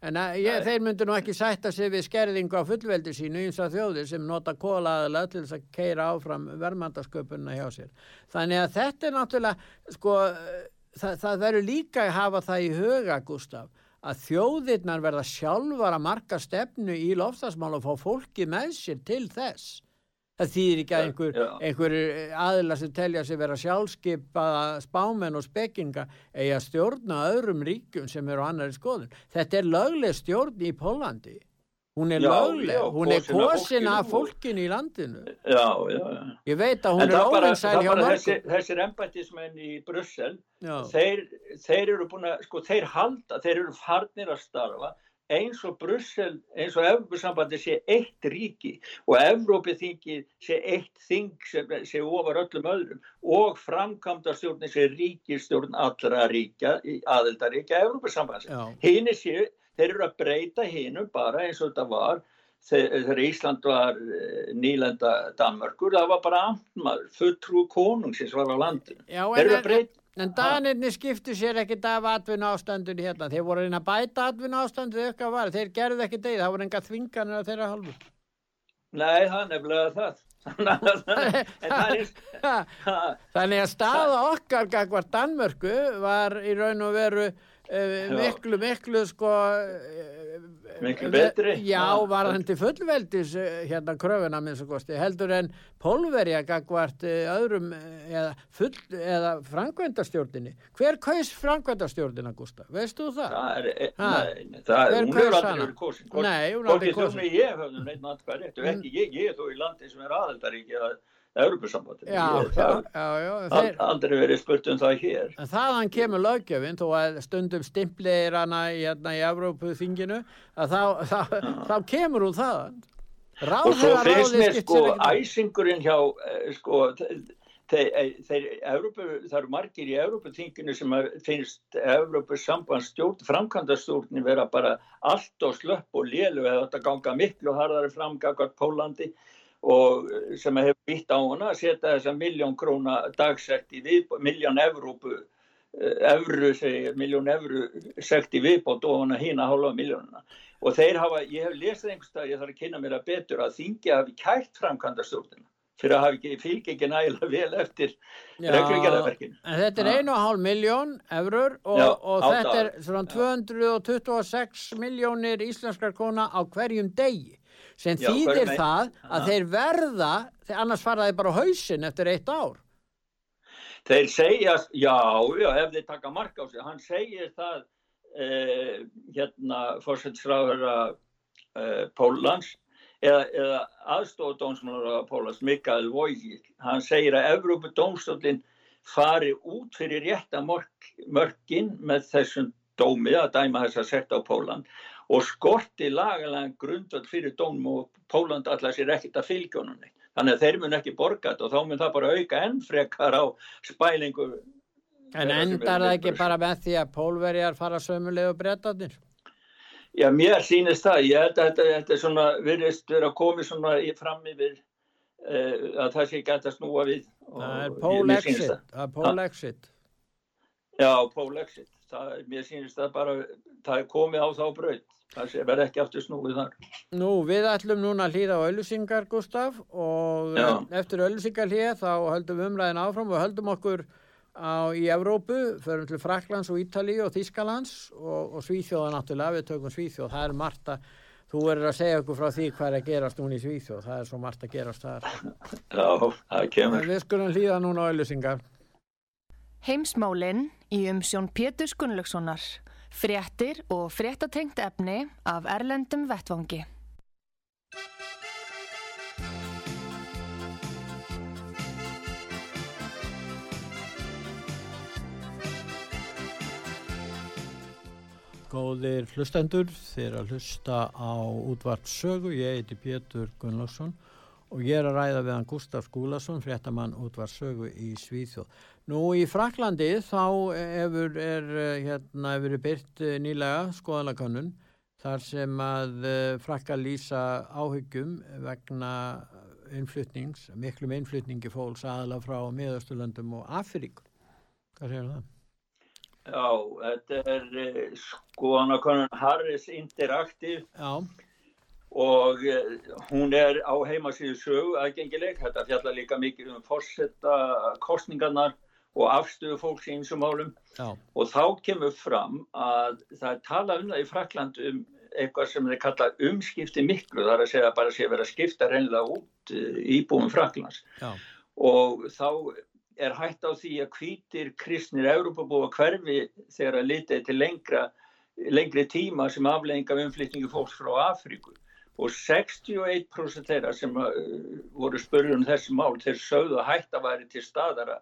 [0.00, 3.40] engin nöfn En ég, þeir myndu nú ekki sætta sig við skerðingu á fullveldi sínu
[3.42, 7.88] eins og þjóðir sem nota kólaðalega til þess að keira áfram verðmandasköpunna hjá sér.
[8.30, 9.56] Þannig að þetta er náttúrulega,
[9.96, 10.14] sko,
[11.00, 16.06] það, það verður líka að hafa það í huga, Gustaf, að þjóðirnar verða sjálfar að
[16.06, 19.80] marka stefnu í lofstafsmál og fá fólki með sér til þess.
[20.38, 21.94] Það þýðir ekki að einhver, einhver
[22.46, 28.30] aðila sem telja sig vera sjálfskeipaða spámen og spekinga eigi að stjórna öðrum ríkjum sem
[28.30, 29.10] eru á annari skoðun.
[29.34, 31.34] Þetta er lögleg stjórn í Pólandi.
[31.98, 35.24] Hún er já, lögleg, já, hún er kosin af fólkinu í landinu.
[35.42, 36.20] Já, já, já.
[36.46, 38.12] Ég veit að hún en er óvinsæl hjá mörgum.
[38.12, 40.36] Þessi, þessir embættismenn í Brussel,
[40.92, 41.24] þeir,
[41.64, 44.92] þeir eru búin að, sko, þeir halda, þeir eru farnir að starfa
[45.32, 48.74] eins og Brussel, eins og Evrópusambandi sé eitt ríki
[49.06, 53.02] og Evrópithingið sé eitt þing sem sé ofar öllum öðrum
[53.38, 58.50] og framkvæmdastjórnir sé ríkistjórn allra ríkja, aðeldaríkja Evrópusambandi.
[58.84, 59.46] Hinn er séu,
[59.78, 62.24] þeir eru að breyta hinnum bara eins og þetta var
[62.68, 69.04] þegar Ísland var eh, nýlenda Danmörkur, það var bara amtmaður, fulltrú konungsins var á landinu.
[69.06, 73.24] Já, að breyta En danirni skiptu sér ekkit af atvinna ástandun hérna.
[73.32, 75.46] Þeir voru einn að bæta atvinna ástandu eitthvað var.
[75.54, 76.40] Þeir gerðu ekki degið.
[76.42, 77.92] Það voru enga þvinganir á þeirra halvu.
[78.98, 80.14] Nei, það er nefnilega það.
[83.36, 87.26] Þannig að staða okkar gagvar Danmörku var í raun og veru
[87.68, 90.36] Uh, miklu, miklu sko uh,
[90.84, 91.56] miklu betri.
[91.66, 95.50] Já, var hann til fullveldis uh, hérna kröfuna minn svo kosti heldur en
[95.82, 103.36] pólverja gagvart öðrum eða, full, eða frangvendastjórnini hver kaus frangvendastjórnina Gustaf, veist þú það?
[103.98, 106.10] það er, nei, það er hún hefur aldrei verið kosin.
[106.14, 110.02] Hvorki þú sem ég höfðum neitt náttúrulega rétt ég, ég er þó í landi sem
[110.04, 110.98] er aðeldaríki að.
[111.38, 111.52] Þeir,
[113.84, 115.36] aldrei verið spurt um það hér.
[115.52, 120.18] Þaðan kemur lögjöfinn, þó að stundum stimplir hana í, hérna, í Európuþinginu,
[120.58, 121.18] að þá, þá,
[121.68, 122.78] þá kemur hún þaðan.
[123.38, 125.94] Ráð og svo finnst mér sko æsingurinn hjá,
[126.26, 126.80] eh, sko,
[127.70, 134.76] þeir, eh, þeir, Európu, það eru margir í Európuþinginu sem finnst Európusambandstjórn, framkvæmdastjórnin vera bara
[135.02, 139.12] allt og slöpp og lélu eða þetta ganga miklu harðari framgagart Pólandi
[139.62, 144.58] og sem hefur býtt á hana að setja þessa miljón króna dagsekt í viðbót, miljón
[144.62, 145.14] evrópu
[145.78, 147.68] evru, segir, miljón evru
[148.02, 150.22] sekt í viðbót og hana hína hálfa miljónuna
[150.62, 153.54] og þeir hafa, ég hef lesið einhverstað, ég þarf að kynna mér að betur að
[153.60, 155.46] þingja hafi kært framkvæmda stjórnina
[155.78, 157.92] fyrir að hafi ekki fylg ekki nægilega vel eftir
[158.42, 159.36] reglugjarðarverkinu.
[159.46, 165.94] En þetta er 1,5 miljón eurur og, Já, og þetta er svona 226 miljónir íslenskar
[165.94, 167.36] kona á hverjum degi
[167.78, 170.14] sem já, þýðir það að þeir verða,
[170.48, 172.58] þeir annars faraði bara hausin eftir eitt ár.
[173.86, 174.96] Þeir segja, já,
[175.38, 177.62] já, ef þeir taka marka á sig, hann segir það,
[178.16, 182.52] eh, hérna, fórsættisráður eh, Pólans,
[183.02, 183.58] eða, eða
[183.98, 188.42] aðstofdómsmálar Pólans, Mikael Vojgil, hann segir að Evrópu dómstoflinn
[188.88, 194.68] fari út fyrir rétta mörgin með þessum dómi að dæma þess að setja á Póland
[195.08, 199.30] og skorti lagalega grundvöld fyrir dónum og Pólanda allar sér ekkert að
[199.80, 199.94] neitt.
[200.18, 203.24] Þannig að þeir mun ekki borga þetta og þá mun það bara auka ennfrekar á
[203.62, 204.26] spælingu
[205.16, 208.96] En endar það ekki bara með því að pólverjar fara sömuleg og breytanir?
[209.96, 211.06] Já, mér sýnist það.
[211.08, 214.52] Ég held að þetta, þetta er svona, virðist vera komið svona í fram yfir
[215.24, 217.08] uh, að það sé gætt að snúa við.
[217.32, 218.44] Það er pól-exit.
[218.74, 219.72] Það er pól-exit.
[220.78, 221.72] Já, pól-exit.
[222.28, 223.18] Mér sýnist það bara,
[223.64, 224.86] það er komið á þá bröð.
[225.08, 226.56] Það verður ekki aftur snúið þar.
[227.00, 230.50] Nú, við ætlum núna að hlýða á öllusingar, Gustaf, og Já.
[230.82, 233.86] eftir öllusingar hlýða þá höldum við umræðin áfram og höldum okkur
[234.38, 239.48] á, í Evrópu, förum til Fraklands og Ítali og Þískalands og, og Svíþjóða náttúrulega, við
[239.50, 240.86] tökum Svíþjóð, það er margt að,
[241.28, 244.04] þú verður að segja okkur frá því hvað er að gerast núna í Svíþjóð, það
[244.04, 245.10] er svo margt að gerast þar.
[245.74, 245.90] Já,
[246.30, 246.88] það kemur.
[246.92, 248.46] Við skulum hlýða núna á öllusingar.
[249.68, 252.46] Heimsmálinn í umsjón Pétur Gunnlaugssonar
[252.90, 256.64] fréttir og fréttatengt efni af Erlendum Vettvangi.
[268.48, 273.92] Góðir hlustendur, þeir að hlusta á útvart sögu, ég heiti Pétur Gunnlaugsson
[274.48, 278.48] og ég er að ræða við hann Gustaf Skúlason, fréttamann útvart sögu í Svíþjóð.
[278.88, 280.24] Nú í Fraklandi þá
[280.56, 281.52] hefur er,
[281.84, 284.54] hérna, byrt eh, nýlega skoðalakannun
[285.02, 288.16] þar sem að eh, frakka lýsa áhyggjum
[288.48, 288.92] vegna
[289.76, 294.00] innflutnings, miklum innflutningi fólks aðla frá miðausturlöndum og Afrík.
[294.80, 295.34] Hvað segir það?
[296.28, 296.50] Já,
[296.84, 300.92] þetta er eh, skoðalakannun Harris Interactive Já.
[302.04, 302.46] og
[303.08, 305.40] hún er á heimasíðu sögu aðgengileg.
[305.40, 307.38] Þetta fjallar líka mikið um fórsetta
[307.84, 308.56] kostningarnar
[308.98, 310.92] og afstöðu fólks í einsum málum Já.
[311.14, 314.86] og þá kemur fram að það er talað um það í Frakland um
[315.18, 318.70] eitthvað sem þeir kalla umskipti miklu þar að segja bara að sé verið að skipta
[318.70, 321.12] reynlega út eh, íbúum Fraklands Já.
[321.56, 322.28] og þá
[322.98, 326.18] er hægt á því að kvítir kristnir Európa-búa hverfi
[326.54, 327.82] þegar að litið til lengra,
[328.58, 331.54] lengri tíma sem aflegginga af umflytningu fólks frá Afríku.
[331.98, 334.12] Og 61% þeirra sem uh,
[334.78, 337.98] voru spörjum þessi mál þeir sögðu að hægt að væri til staðara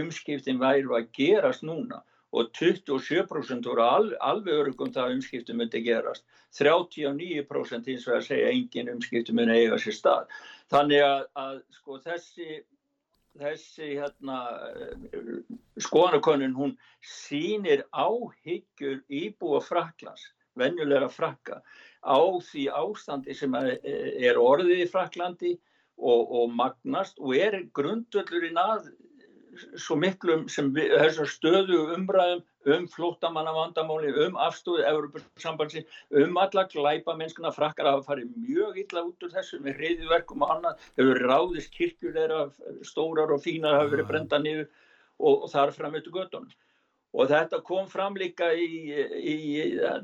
[0.00, 2.00] umskiptin væri að gerast núna.
[2.34, 6.24] Og 27% voru al, alveg örugum það að umskiptum myndi gerast.
[6.58, 10.32] 39% eins og að segja engin umskiptum myndi eiga sér stað.
[10.72, 12.48] Þannig að, að sko þessi
[13.40, 14.38] þessi hérna
[15.82, 21.60] skoðanakonun hún sínir áhyggjur íbúa Fraklands venjulega frakka
[22.04, 25.54] á því ástandi sem er orðið í Fraklandi
[25.98, 28.92] og, og magnast og er grundvöldurinn að
[29.78, 30.94] svo miklum sem við,
[31.30, 35.84] stöðu umræðum um flóttamanna vandamáli, um afstóðu Európa-sambansi,
[36.22, 40.54] um alla glæpa mennskuna frakkar að farið mjög illa út úr þessu með reyðiverkum og
[40.56, 42.42] annað, hefur ráðist kirkjur þeirra
[42.86, 44.68] stórar og fínar hafa verið brenda niður
[45.18, 46.52] og, og þar fram eftir göttunum.
[47.14, 48.90] Og þetta kom fram líka í,
[49.22, 49.34] í,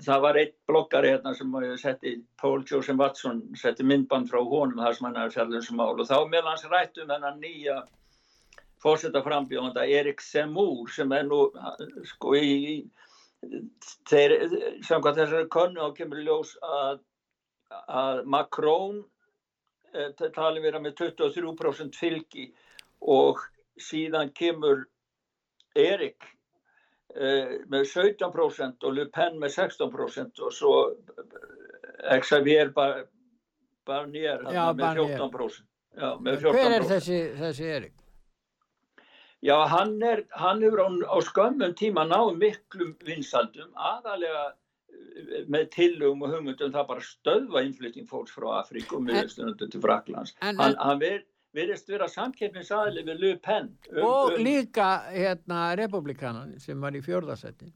[0.05, 4.95] það var einn bloggari hérna sem setti, Paul Joseph Watson, setti myndband frá honum þar
[4.95, 5.97] sem hann er fjallum sem mál.
[5.97, 7.81] Og þá meðal hans rættum þennan nýja
[8.83, 11.47] fórsetta frambjóðanda Erik Semúr sem er nú
[12.09, 12.81] sko í
[14.09, 14.35] þeir,
[14.85, 17.01] samkvæmt þessari konu á kemur ljós að,
[17.89, 19.01] að Macron
[19.95, 22.51] eh, tali vera með 23% fylgi
[23.01, 23.41] og
[23.81, 24.85] síðan kemur
[25.79, 26.27] Erik
[27.15, 35.03] eh, með 17% og Le Pen með 16% og svo eh, Xavier Barnier Já, með
[35.05, 35.67] 14%.
[35.97, 36.55] Já, með 14%.
[36.55, 37.97] Hver er þessi, þessi Erik?
[39.41, 45.71] Já, hann, er, hann hefur á, á skömmum tíma náðu miklum vinsaldum, aðalega eh, með
[45.73, 50.37] tillögum og hugmyndum það bara stöðva innflytting fólks frá Afríku og miðurstundum til Fraklands.
[50.45, 51.25] En, hann, hann ver,
[51.57, 53.73] verist vera samkeppnisaðli við Le Pen.
[53.89, 57.73] Um, og um, líka hérna republikanan sem var í fjörðarsettin.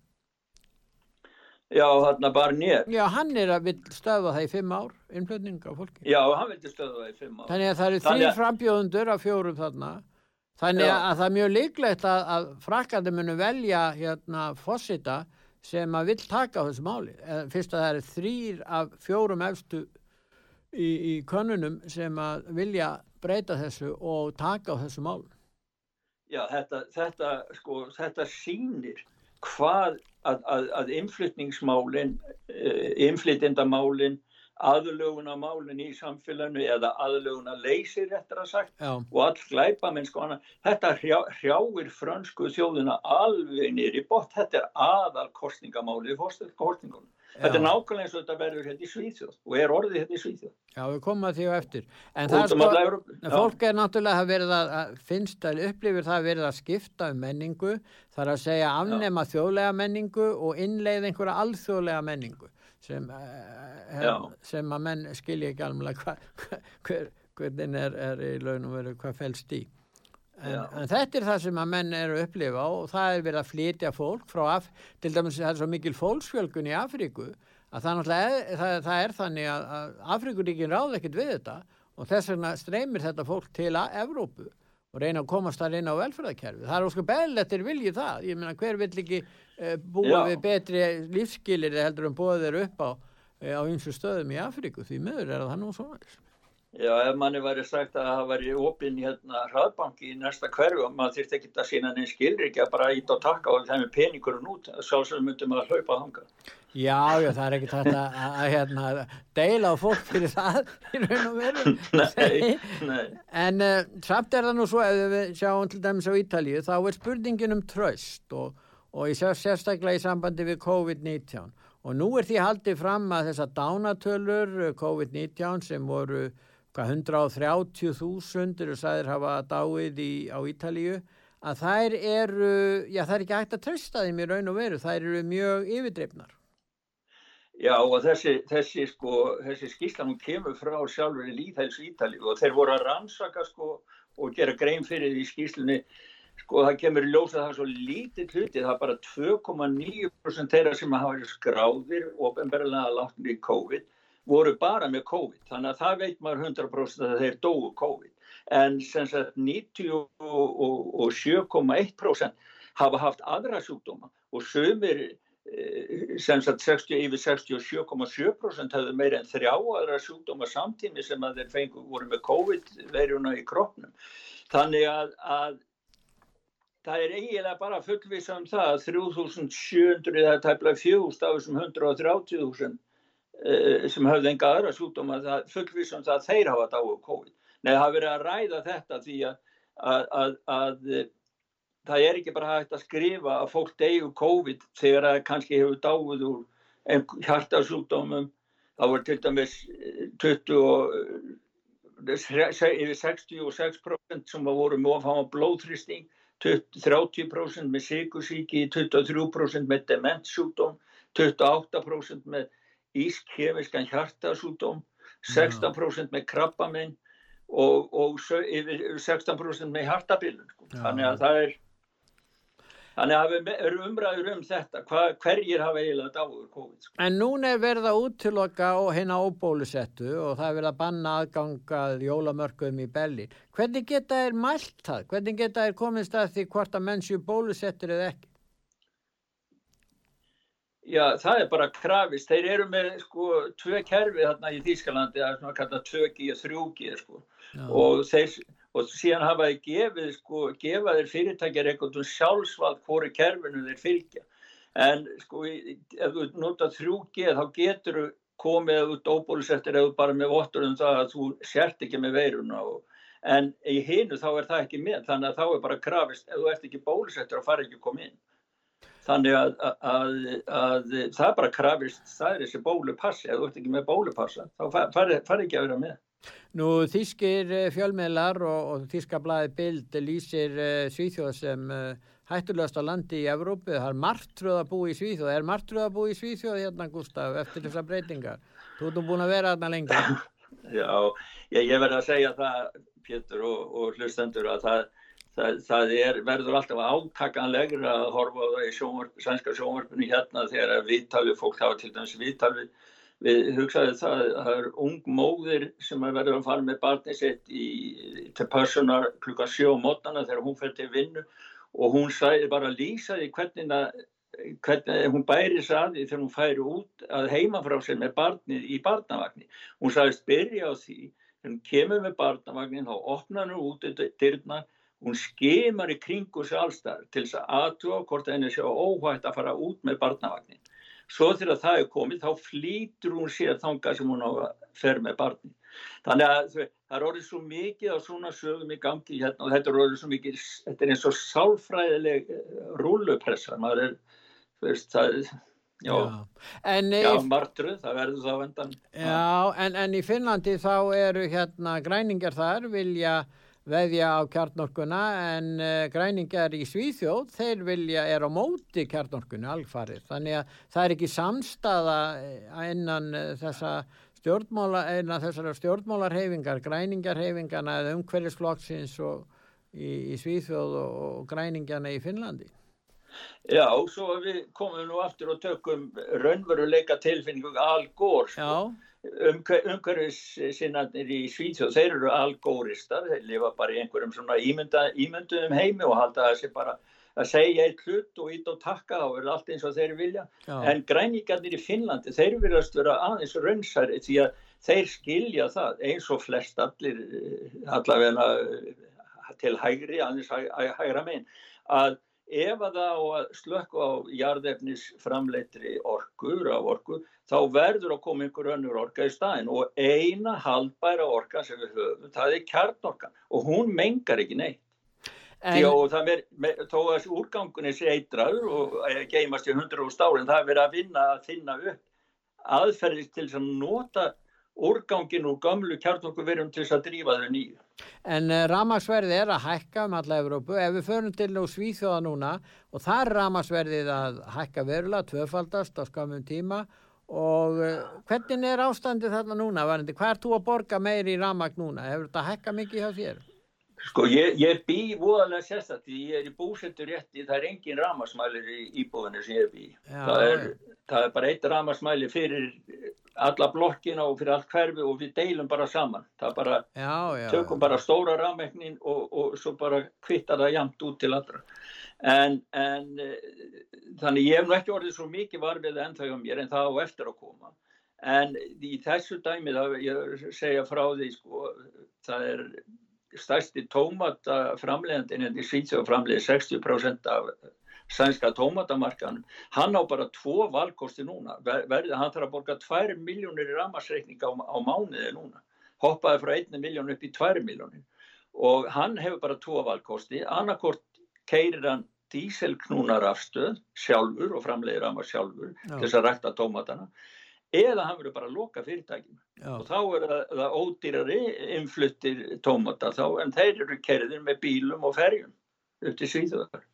[1.72, 2.84] Já, hann er bara nér.
[2.92, 6.04] Já, hann er að vil stöðva það í fimm ár, innflytning á fólki.
[6.04, 7.46] Já, hann vildi stöðva það í fimm ár.
[7.48, 9.96] Þannig að það eru þrjir frambjóðundur af fjórum þarna
[10.62, 10.94] Þannig Já.
[10.94, 15.16] að það er mjög líklegt að, að frakkandi munu velja hérna fósita
[15.64, 17.14] sem að vill taka á þessu máli.
[17.24, 19.80] Eh, fyrst að það er þrýr af fjórum efstu
[20.70, 22.90] í, í konunum sem að vilja
[23.24, 25.30] breyta þessu og taka á þessu máli.
[26.30, 29.02] Já, þetta, þetta, sko, þetta sýnir
[29.44, 32.14] hvað að, að, að inflytningsmálin,
[32.48, 32.88] uh,
[34.62, 38.92] aðlöguna málinn í samfélaginu eða aðlöguna leysir eftir að sagt Já.
[39.00, 40.38] og all glæpa minn sko hana.
[40.64, 44.30] Þetta hrjá, hrjáir frönsku þjóðuna alveg nýri bort.
[44.36, 47.10] Þetta er aðal kostningamáli í fórstöldkostningunum.
[47.34, 50.20] Þetta er nákvæmlega eins og þetta verður hérna í Svíþjóð og er orðið hérna í
[50.22, 50.52] Svíþjóð.
[50.76, 51.88] Já, við komum að því á eftir.
[52.14, 56.28] En það um sko, fólk er náttúrulega að verið að, finnst að upplifir það að
[56.28, 57.72] verið að skipta um menningu,
[58.14, 62.52] þar að segja afnema þjóðlega menningu og innleið einhverja alþjóðlega menningu
[62.84, 64.14] sem, uh, Já.
[64.44, 66.58] sem að menn skilja ekki alveg hva, hva,
[66.88, 67.08] hver,
[67.38, 69.64] hvernig er, er í laun og veru hvað fælst í.
[70.44, 73.40] En, en þetta er það sem að menn eru að upplifa og það er verið
[73.40, 74.66] að flytja fólk frá, Af,
[75.00, 77.28] til dæmis það er svo mikil fólksfjölgun í Afríku
[77.74, 81.56] að það, er, það, það er þannig að, að Afríkuríkin ráð ekkert við þetta
[81.94, 84.50] og þess vegna streymir þetta fólk til að Evrópu
[84.94, 86.66] og reyna að komast þar inn á velferðarkerfi.
[86.68, 88.28] Það er ósku beðlettir viljið það.
[88.28, 90.20] Ég meina hver vill ekki uh, búa Já.
[90.28, 90.84] við betri
[91.16, 95.34] lífskilir heldur en búa þeir upp á, uh, á ymsu stöðum í Afríku því miður
[95.34, 95.98] er það nú svona.
[96.74, 100.96] Já, ef manni væri sagt að það væri opinn hérna hraðbanki í næsta hverju og
[100.98, 103.84] maður þyrfti ekki að sína neins skilri ekki að bara ít á takka og það
[103.84, 106.24] með peningurinn út, sjálfsögum myndum að hlaupa þanga.
[106.74, 108.86] Já, já, það er ekkert hægt að, að, að hérna,
[109.38, 110.56] deila á fólk fyrir það
[110.90, 111.74] í raun og veru.
[112.00, 112.56] Nei,
[112.90, 113.04] nei.
[113.44, 116.74] En uh, samt er það nú svo, ef við sjáum til dæmis á Ítalíu, þá
[116.80, 118.58] er spurningin um tröst og,
[118.90, 121.54] og ég sé sérstaklega í sambandi við COVID-19.
[121.86, 126.26] Og nú er því haldið fram að þessar dánatölur uh, COVID-19 sem voru
[126.74, 130.98] hvað, 130.000 eru sæðir hafa dáið í, á Ítalíu,
[131.38, 132.54] að þær eru,
[132.90, 135.70] já það er ekki hægt að trösta þeim í raun og veru, þær eru mjög
[135.78, 136.40] yfirdreifnar.
[137.62, 139.10] Já og þessi, þessi, sko,
[139.44, 143.76] þessi skýrslan hún kemur frá sjálfur í Líðhæls Ítali og þeir voru að rannsaka sko,
[144.18, 145.78] og gera grein fyrir því skýrslunni.
[146.42, 150.50] Sko það kemur í ljós að það er svo lítið hluti, það er bara 2,9%
[150.50, 153.84] þeirra sem hafa verið skráðir og ofenbarlega látnir í COVID
[154.26, 158.12] voru bara með COVID, þannig að það veit maður 100% að þeir dóu COVID.
[158.58, 162.32] En sem sagt 97,1%
[162.80, 164.98] hafa haft aðra sjúkdóma og sömur
[166.18, 171.50] sem sagt 60, yfir 67,7% hefðu meira en þrjá aðra sjúkdóma samtími sem að þeir
[171.52, 173.92] fengu voru með COVID-veiruna í kroppnum.
[174.54, 175.58] Þannig að, að
[176.86, 182.72] það er eiginlega bara fullvisa um það að 3700 eða tæplega 4000 af þessum 130.000
[182.72, 187.34] uh, sem höfðu enga aðra sjúkdóma, það fullvisa um það að þeir hafa dáið COVID.
[187.60, 189.36] Nei, það hafa verið að ræða þetta því að,
[190.22, 190.88] að, að
[191.88, 195.80] það er ekki bara hægt að skrifa að fólk deyju COVID þegar það kannski hefur
[195.84, 196.42] dáið úr
[197.24, 198.30] hjartasjúkdómum.
[198.74, 199.54] Það voru til dæmis
[200.22, 200.94] 20 og,
[202.04, 206.08] yfir 66% sem voru með ofháma blóðþristing,
[206.44, 210.74] 30% með sikursíki, 23% með dementsjúkdóm,
[211.16, 212.50] 28% með
[212.98, 214.82] ískhemiskan hjartasjúkdóm,
[215.30, 216.96] 16% með krabbaminn
[217.48, 220.50] og, og yfir 16% með hjartabilun.
[220.50, 220.68] Sko.
[220.74, 221.54] Þannig að það er
[222.94, 226.84] Þannig að erum umræður um þetta, Hva, hverjir hafa eiginlega dáður COVID.
[226.84, 226.92] Sko.
[227.02, 231.14] En núna er verið að úttiloka og hérna óbólusettu og það er verið að banna
[231.22, 233.34] aðgangað jólamörkum í Berlín.
[233.56, 235.08] Hvernig geta þær mælt það?
[235.10, 238.30] Hvernig geta þær komist að því hvort að mennsju bólusettur eða ekki?
[240.84, 242.28] Já, það er bara krafist.
[242.28, 243.28] Þeir eru með sko
[243.58, 247.22] tvö kerfi þarna í Þýskalandi, það er svona kallað 2G og 3G sko
[247.54, 247.64] Já.
[247.70, 248.34] og þeir
[248.74, 253.80] og síðan hafa þeir gefið sko, gefa þeir fyrirtækjar eitthvað um sjálfsvald hvori kerfinu þeir
[253.80, 254.24] fylgja.
[254.84, 258.06] En sko, ef þú nota 3G þá getur þú
[258.44, 262.60] komið út óbólusettir eða bara með vottur um það að þú sért ekki með veiruna
[262.66, 262.82] og
[263.24, 266.40] en í hinu þá er það ekki með þannig að þá er bara krafist ef
[266.40, 268.16] þú ert ekki bólusettir og fara ekki að koma inn.
[269.04, 270.18] Þannig að, að, að,
[270.58, 274.46] að það er bara krafist, það er þessi bólupassi, ef þú ert ekki með bólupassa
[274.58, 275.96] þá fari far ekki að vera með.
[276.54, 283.24] Nú þýskir fjölmiðlar og, og þýskablaði bild lýsir uh, Svíþjóð sem uh, hættulegast á landi
[283.24, 283.74] í Evrópu.
[283.74, 285.30] Það er margtröð að búa í Svíþjóð.
[285.34, 288.42] Er margtröð að búa í Svíþjóð hérna, Gustaf, eftir þessar breytingar?
[288.78, 290.02] Þú ert nú búin að vera hérna lengi.
[290.78, 290.90] Já,
[291.52, 292.60] ég, ég verði að segja það,
[293.04, 294.84] Pétur og, og hlustendur, að það,
[295.36, 300.46] það, það er, verður alltaf átakanlegur að horfa á það í sjónvarp, sænska sjónvarpinu hérna
[300.48, 302.70] þegar viðtalið, fólk hafa til dæmis viðtalið
[303.24, 307.18] við hugsaði það að það er ung móðir sem er verið að fara með barnið
[307.20, 307.68] sitt í,
[308.36, 311.22] til personar klukka sjó mótana þegar hún fyrir til vinnu
[311.74, 314.04] og hún sæði bara að lýsa því hvernig, að,
[314.66, 318.80] hvernig hún bæri saði þegar hún færi út að heima frá sér með barnið í
[318.84, 319.48] barnavagni.
[319.80, 323.88] Hún sæðist byrja á því þegar hún kemur með barnavagnin þá opnar hún út
[324.20, 324.62] dyrna
[325.04, 329.36] hún skemar í kringu sér allstar til þess að aðtúa hvort henni séu óhægt að
[329.40, 330.60] fara út með barnavagnin
[331.10, 335.00] svo þegar það er komið þá flýtur hún sér þanga sem hún á að fer
[335.04, 335.54] með barni
[336.06, 339.72] þannig að það er orðið svo mikið á svona sögum í gangi hérna og þetta
[339.72, 342.44] er orðið svo mikið þetta er eins og sálfræðileg eh,
[342.80, 343.98] rúlupressa maður er,
[344.60, 345.34] þú veist, það er
[345.84, 345.92] Já,
[346.64, 348.70] já, martruð, það verður það vendan.
[348.94, 353.16] Já, en, en í Finnlandi þá eru hérna græningar þar vilja
[353.70, 355.02] veðja á kjarnorkuna
[355.34, 360.84] en uh, græningar í Svíþjóð þeir vilja er á móti kjarnorkunu algfarið þannig að það
[360.84, 363.72] er ekki samstaða eh, innan uh, þessa
[364.20, 372.50] stjórnmála innan þessara stjórnmálarhefingar græningarhefingana eða umhverjusflokksins í, í Svíþjóð og, og græningarna í Finnlandi.
[373.46, 375.86] Já, svo við komum nú aftur og tökum
[376.20, 378.42] raunveruleika tilfinningu Al Gore sko.
[378.42, 380.18] Já umhverfis
[380.56, 385.86] sinnarnir í Svíðsjóð, þeir eru algóristar, þeir lifa bara í einhverjum svona ímynda, ímynduðum heimi
[385.86, 386.78] og halda þessi bara
[387.14, 390.24] að segja eitt hlut og ít og takka og verða allt eins og þeir vilja.
[390.48, 390.56] Já.
[390.70, 396.08] En græningarnir í Finnlandi, þeir verðast vera aðeins raunsari því að þeir skilja það eins
[396.10, 397.04] og flest allir
[397.76, 398.26] allavega
[399.42, 401.28] til hægri, aðeins hægra megin,
[401.70, 407.96] að ef að það á að slökku á jarðefnis framleitri orkur af orku þá verður
[407.96, 412.36] að koma einhver önnur orka í staðin og eina haldbæra orka sem við höfum það
[412.38, 414.60] er kjarnorkan og hún mengar ekki neitt.
[415.44, 415.58] En...
[415.58, 416.22] Því, og það er
[416.70, 418.76] þó að þessi úrgangunni sé eitraður og
[419.12, 421.82] geimast í hundru úr stárin það er verið að vinna að finna upp
[422.44, 424.12] aðferðist til að nota
[424.54, 427.58] úrgangin úr gamlu kjarnorkuverjum til þess að drífa þau nýju.
[428.06, 430.56] En uh, ramagsverðið er að hækka um alla Evrópu.
[430.60, 432.32] Ef við förum til og svíþjóða núna
[432.70, 436.64] og það er ramagsverðið að hækka verulega, tvöfaldast á skamum tíma
[437.10, 439.66] og uh, hvernig er ástandið þarna núna?
[439.90, 441.88] Hvað er þú að borga meir í ramag núna?
[441.90, 443.22] Hefur þetta hækka mikið hjá þér?
[443.84, 448.46] Sko ég, ég bý voðalega sérstaklega, ég er í búsettur rétti, það er engin ramagsmælir
[448.48, 449.66] í íbúðinu sem ég bý.
[449.90, 450.44] Það er,
[450.88, 452.46] það er bara eitt ramagsmæli fyrir
[453.14, 456.06] alla blokkina og fyrir allt hverfi og við deilum bara saman.
[456.20, 457.28] Það bara, já, já.
[457.30, 461.42] tökum bara stóra rafmæknin og, og svo bara kvittar það jamt út til allra.
[462.02, 463.10] En, en e,
[464.00, 466.74] þannig ég hef nú ekki orðið svo mikið varfið ennþá hjá mér en það á
[466.84, 467.54] eftir að koma.
[468.04, 471.46] En í þessu dæmi það ég segja frá því sko
[472.04, 472.42] það er
[473.14, 477.30] stærsti tómata framlegandi en því og framlegið 60% af
[477.94, 479.24] sænska tómatamarkanum
[479.56, 481.38] hann á bara tvo valkosti núna.
[481.44, 485.42] Verði hann þarf að borga 2 miljónir í ramasreikning á, á mánuði núna.
[485.82, 487.84] Hoppaði frá 1 miljón upp í 2 miljónir
[488.34, 490.24] og hann hefur bara tvo valkosti.
[490.26, 490.82] Annarkort
[491.30, 491.84] keirir hann
[492.14, 495.76] díselknúnarafstöð sjálfur og framleiðir ramas sjálfur Já.
[495.76, 496.88] til þess að rækta tómatana
[497.54, 499.50] eða hann verður bara að loka fyrirtækinu Já.
[499.56, 501.18] og þá er það, ódýrari
[501.58, 505.32] influttir tómata þá en þeir eru kerðir með bílum og ferjum
[505.84, 506.64] upp til Svíþjóðar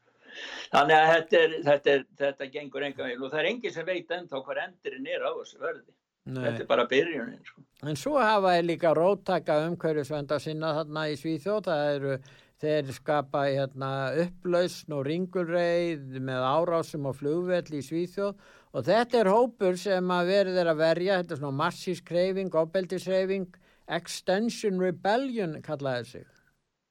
[0.73, 3.89] Þannig að þetta, er, þetta, er, þetta gengur enga veginn og það er enginn sem
[3.89, 5.91] veit ennþá hvað endurinn er á þessu verði.
[6.31, 6.43] Nei.
[6.45, 7.41] Þetta er bara byrjunin.
[7.49, 7.65] Sko.
[7.91, 11.63] En svo hafa ég líka róttaka umhverjusvenda sinna þarna í Svíþjóð.
[11.67, 12.17] Það eru,
[12.61, 13.91] þeir skapa hérna,
[14.27, 18.35] upplausn og ringulreið með árásum og flugvell í Svíþjóð
[18.71, 23.49] og þetta er hópur sem að verður að verja, þetta er svona massísk reyfing, opbeldisreyfing,
[23.91, 26.29] Extension Rebellion kallaði sig.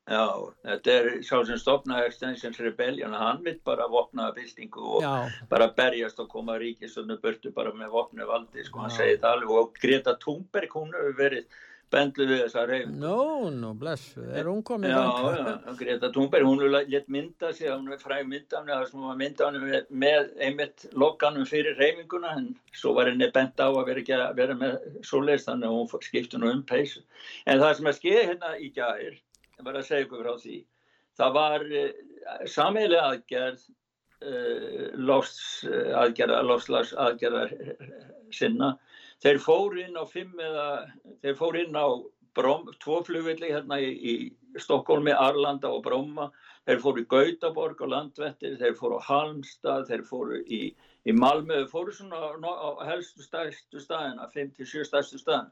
[0.09, 0.25] Já,
[0.65, 5.29] þetta er sá sem stopnaði Extensions Rebellion, hann vill bara vopnaða byltingu og Já.
[5.51, 8.83] bara berjast og koma ríkistunum burtu bara með vopnu valdi, sko, Já.
[8.87, 11.59] hann segi það alveg og Greta Thunberg, hún hefur verið
[11.93, 12.97] bendluð við þessa reynd.
[13.01, 13.19] No,
[13.53, 15.05] no, bless, er hún komið Já,
[15.37, 19.05] já, Greta Thunberg, hún vil létt mynda sig, hún er fræg mynda hann, það sem
[19.11, 23.93] var mynda hann með, einmitt lokkanum fyrir reyminguna, en svo var henni bent á að
[23.93, 27.05] vera að vera með svoleiðst, þannig að hún skipti nú um peysu.
[27.45, 29.19] En það sem að skeiði hérna í gæðir,
[29.67, 30.57] var að segja ykkur frá því.
[31.19, 31.89] Það var uh,
[32.47, 33.67] sameilig aðgerð,
[34.99, 37.53] lofs, uh, aðgerða, lofslags aðgerðar
[38.35, 38.73] sinna.
[39.23, 40.65] Þeir fór inn á fimm eða,
[41.23, 41.87] þeir fór inn á
[42.37, 46.29] Bróm, tvo flugvillig hérna í, í Stokkólmi, Arlanda og Bróma.
[46.67, 50.61] Þeir fóru í Gautaborg og Landvettir, þeir fóru á Halmstad, þeir fóru í,
[51.09, 55.49] í Malmö, þeir fóru svona á helstu stærstu staðina, 5-7 stærstu staðina.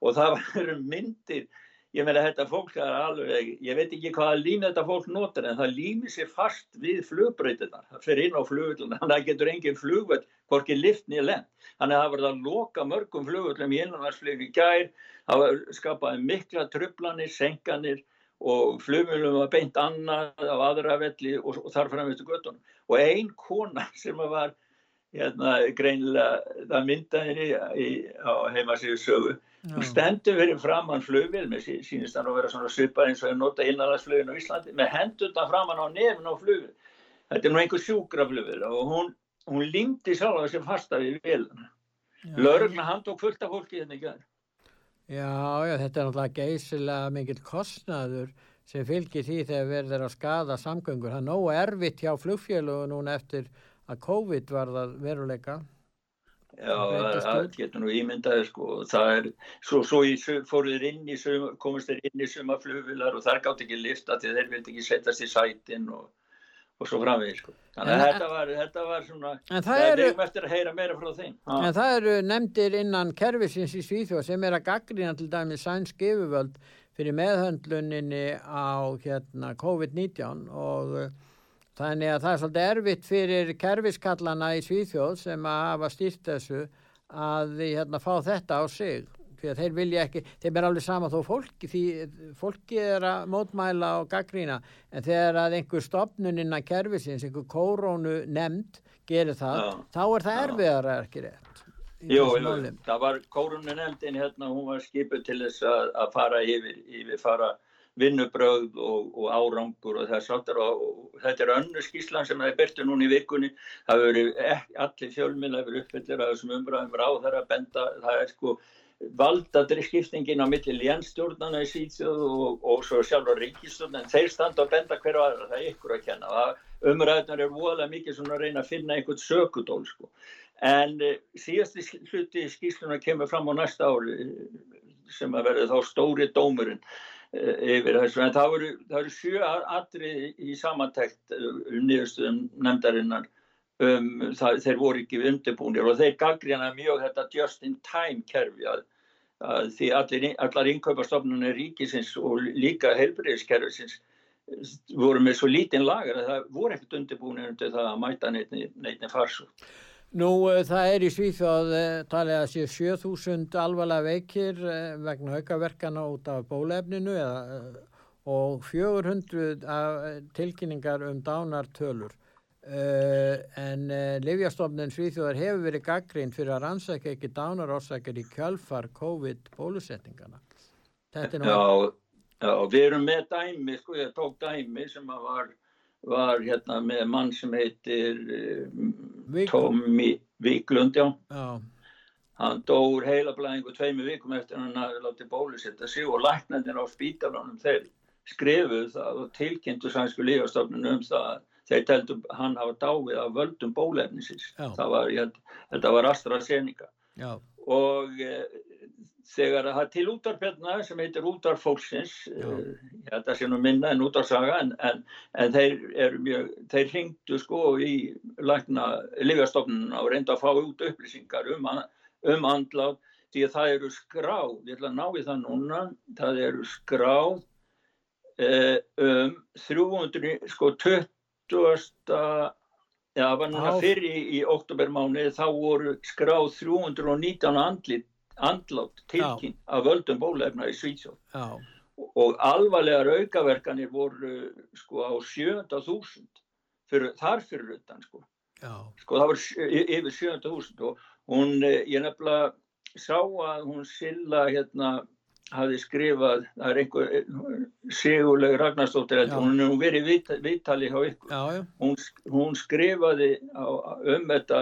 [0.00, 1.46] Og það var myndir
[1.94, 5.58] ég meina þetta fólk er alveg, ég veit ekki hvaða lími þetta fólk notar en
[5.60, 9.52] það lími sér fast við flugbreytunar, það fer inn á flugvölduna, þannig að það getur
[9.52, 11.46] engin flugvöld, hvorki lift niður lend,
[11.78, 14.90] þannig að það verður að loka mörgum flugvöldum í innanvarsflögu gær,
[15.30, 18.02] það skapaði mikla trublanir, senkanir
[18.42, 23.30] og flugvöldum var beint annað af aðra velli og, og þar framvistu göttunum og ein
[23.38, 24.56] kona sem var
[25.14, 27.50] hérna greinilega, það myndaði
[28.18, 33.10] á heimasíðu sögu Hún stendur fyrir framann flugvél með sínist hann að vera svona svipað
[33.10, 36.74] eins og að nota innanlandsflugin á Íslandi með hendurna framann á nefn á flugvél.
[37.32, 39.14] Þetta er nú einhver sjúkraflugvél og hún
[39.50, 41.68] hún lingdi sjálf þessi fasta við viluna.
[42.40, 44.24] Lörgna hann tók fullt af fólki hérna í gerð.
[45.12, 45.28] Já,
[45.68, 48.30] já, þetta er náttúrulega geysilega mikill kostnaður
[48.64, 51.12] sem fylgir því þegar verður að skada samgöngur.
[51.12, 53.50] Það er nógu erfitt hjá flugfjölu núna eftir
[53.92, 55.58] að COVID var það veruleika.
[56.58, 59.30] Já, það getur nú ímyndaði sko, það er,
[59.64, 60.14] svo, svo í,
[60.48, 61.16] fóruður inn í,
[61.62, 65.24] komist þeir inn í sumaflugvilar og þar gátt ekki lifta til þeir vildi ekki setjast
[65.24, 66.06] í sætin og,
[66.78, 67.56] og svo framvegir sko.
[67.74, 71.10] Þannig að þetta var, þetta var svona, það er um eftir að heyra meira frá
[71.18, 71.36] þeim.
[71.50, 71.58] Ha.
[71.58, 76.06] En það eru nefndir innan kervisins í Svíþjóð sem er að gaggrina til dæmi sænsk
[76.06, 76.58] yfirvöld
[76.94, 80.98] fyrir meðhöndluninni á hérna, COVID-19 og
[81.74, 86.60] Þannig að það er svolítið erfitt fyrir kerfiskallana í Svíþjóð sem að hafa stýrt þessu
[87.10, 89.08] að hérna, fá þetta á sig.
[89.44, 91.82] Að þeir vilja ekki, þeim er alveg sama þó fólki, því
[92.40, 94.54] fólki er að mótmæla og gaggrína
[94.88, 100.26] en þegar að einhver stopnuninn að kerfisins, einhver kórónu nefnd gerir það, já, þá er
[100.28, 101.60] það erfiðar ekki rétt.
[102.08, 102.24] Jú,
[102.86, 107.20] það var kórónu nefndin hérna, hún var skipuð til þess að, að fara yfir, yfir
[107.20, 107.52] fara
[108.00, 110.86] vinnubröð og, og árangur og þess aftur og,
[111.22, 113.50] þetta er önnu skíslan sem það er byrtu núna í vikunni.
[113.88, 114.30] Það hefur
[114.86, 118.56] allir fjölminn hefur uppfyllir að þessum umbröðum ráð þar að benda það er sko
[119.18, 124.64] valdadri skiptingin á milli lénstjórnana í síðsjóð og, og svo sjálfur ríkistjórn en þeir standa
[124.64, 126.46] að benda hverju aðra það er ykkur að kenna.
[126.84, 130.10] Umræðunar er voðalega mikið svona að reyna að finna einhvern sökudól sko.
[130.64, 134.28] En e, síðasti hluti skísluna kemur fram á næsta ári
[135.12, 136.80] sem að verði þá stóri dómurinn.
[136.80, 143.28] Eh, yfir þessu en það eru, það eru sjö atrið í samantækt um niðurstöðum nefndarinnar
[143.82, 148.68] um, það, þeir voru ekki undirbúinir og þeir gaggrina mjög þetta just in time kerfi
[148.70, 148.84] að,
[149.42, 153.98] að því allir, allar innkaupastofnunir ríkisins og líka heilbriðiskerfisins
[154.94, 159.10] voru með svo lítinn lagar að það voru ekkert undirbúinir undir það að mæta neittni
[159.10, 159.48] farsu.
[160.14, 165.40] Nú eh, það er í Svíþjóð eh, talið að sé 7000 alvarlega veikir eh, vegna
[165.40, 167.56] aukaverkana út af bólefninu eða,
[168.30, 172.14] og 400 tilkynningar um dánartölur.
[172.64, 173.82] En
[174.24, 180.40] Livjastofnun Svíþjóðar hefur verið gaggrín fyrir að rannsækja ekki dánarorsakir í kjálfar COVID-bólusetningana.
[181.12, 181.60] Já,
[182.40, 185.52] já, við erum með dæmi, sko, ég tók dæmi sem að var
[186.08, 191.08] var hérna með mann sem heitir uh, Tómi Víklund, já.
[191.30, 191.46] já.
[192.34, 196.84] Hann dóur heila blæðingu tveimu vikum eftir hann að láti bólusetta sig og læknandir á
[196.90, 197.86] spítalunum þeir
[198.28, 203.34] skrifuð það og tilkynntu sænsku lífastofnunum um það að þeir teltu hann hafa dáið af
[203.36, 204.50] völdum bólefnisins.
[204.58, 205.38] Það var, ég,
[205.72, 206.90] þetta var AstraZeneca.
[207.20, 207.30] Já.
[207.64, 208.34] Og e,
[209.28, 212.60] þegar það er til útarpjörna sem heitir útarfólksins uh,
[213.08, 215.02] þetta sé nú minna en útarsaga en, en,
[215.40, 217.94] en þeir eru mjög þeir ringdu sko í
[219.24, 221.70] livjastofnun og reynda að fá út upplýsingar um,
[222.34, 223.00] um andlátt
[223.34, 225.80] því að það eru skráð ég ætla að ná í það núna
[226.20, 227.32] það eru skráð
[228.44, 228.76] uh,
[229.08, 231.08] um 300 sko 20.
[233.14, 238.06] Já, það var núna fyrir í, í oktobermáni þá voru skráð 319 andlit
[238.36, 241.18] andlátt tilkynnt af völdum bólefna í Svítsjóð
[241.96, 248.24] og alvarlegar aukaverkanir voru sko á 700.000 þar fyrir utan sko.
[249.00, 250.98] sko það var yfir 700.000 og
[251.30, 252.52] hún, eh, ég nefnilega
[252.96, 255.06] sá að hún Silla hérna
[255.52, 257.26] hafi skrifað, það er einhver eh,
[257.90, 261.30] seguleg Ragnarstóttir hún er verið vit, vittali hjá ykkur.
[261.30, 261.66] Já, já.
[261.82, 261.96] Hún,
[262.32, 263.66] hún skrifaði á,
[264.16, 264.60] um þetta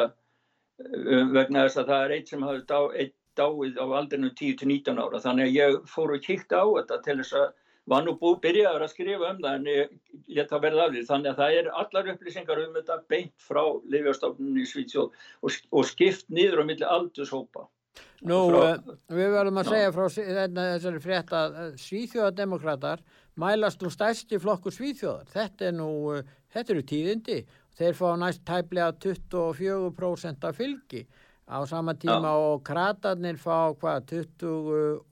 [0.82, 5.00] um, vegna þess að það er eitt sem hafi dá, eitt dáið á aldrinu 10-19
[5.00, 5.20] ára.
[5.24, 7.50] Þannig að ég fór og kíkta á þetta til þess að
[7.90, 9.94] var nú búið byrjaður að skrifa um það en ég
[10.36, 11.04] leta verða af því.
[11.08, 13.62] Þannig að það er allar upplýsingar um þetta beint frá
[13.94, 17.66] Livjastofnunni í Svítsjóð og, og skipt niður á milli aldurshópa.
[18.22, 19.72] Nú, frá, uh, við verðum að ná.
[19.72, 23.02] segja frá hérna, þessari frétt að Svíþjóðademokrater
[23.42, 25.26] mælast nú stærsti flokkur Svíþjóðar.
[25.34, 27.40] Þetta er nú, uh, þetta eru tíðindi.
[27.72, 31.06] Þeir fá næst tæplega 24% af fylgi
[31.52, 32.36] á sama tíma Já.
[32.48, 35.04] og kratarnir fá hvað 21,1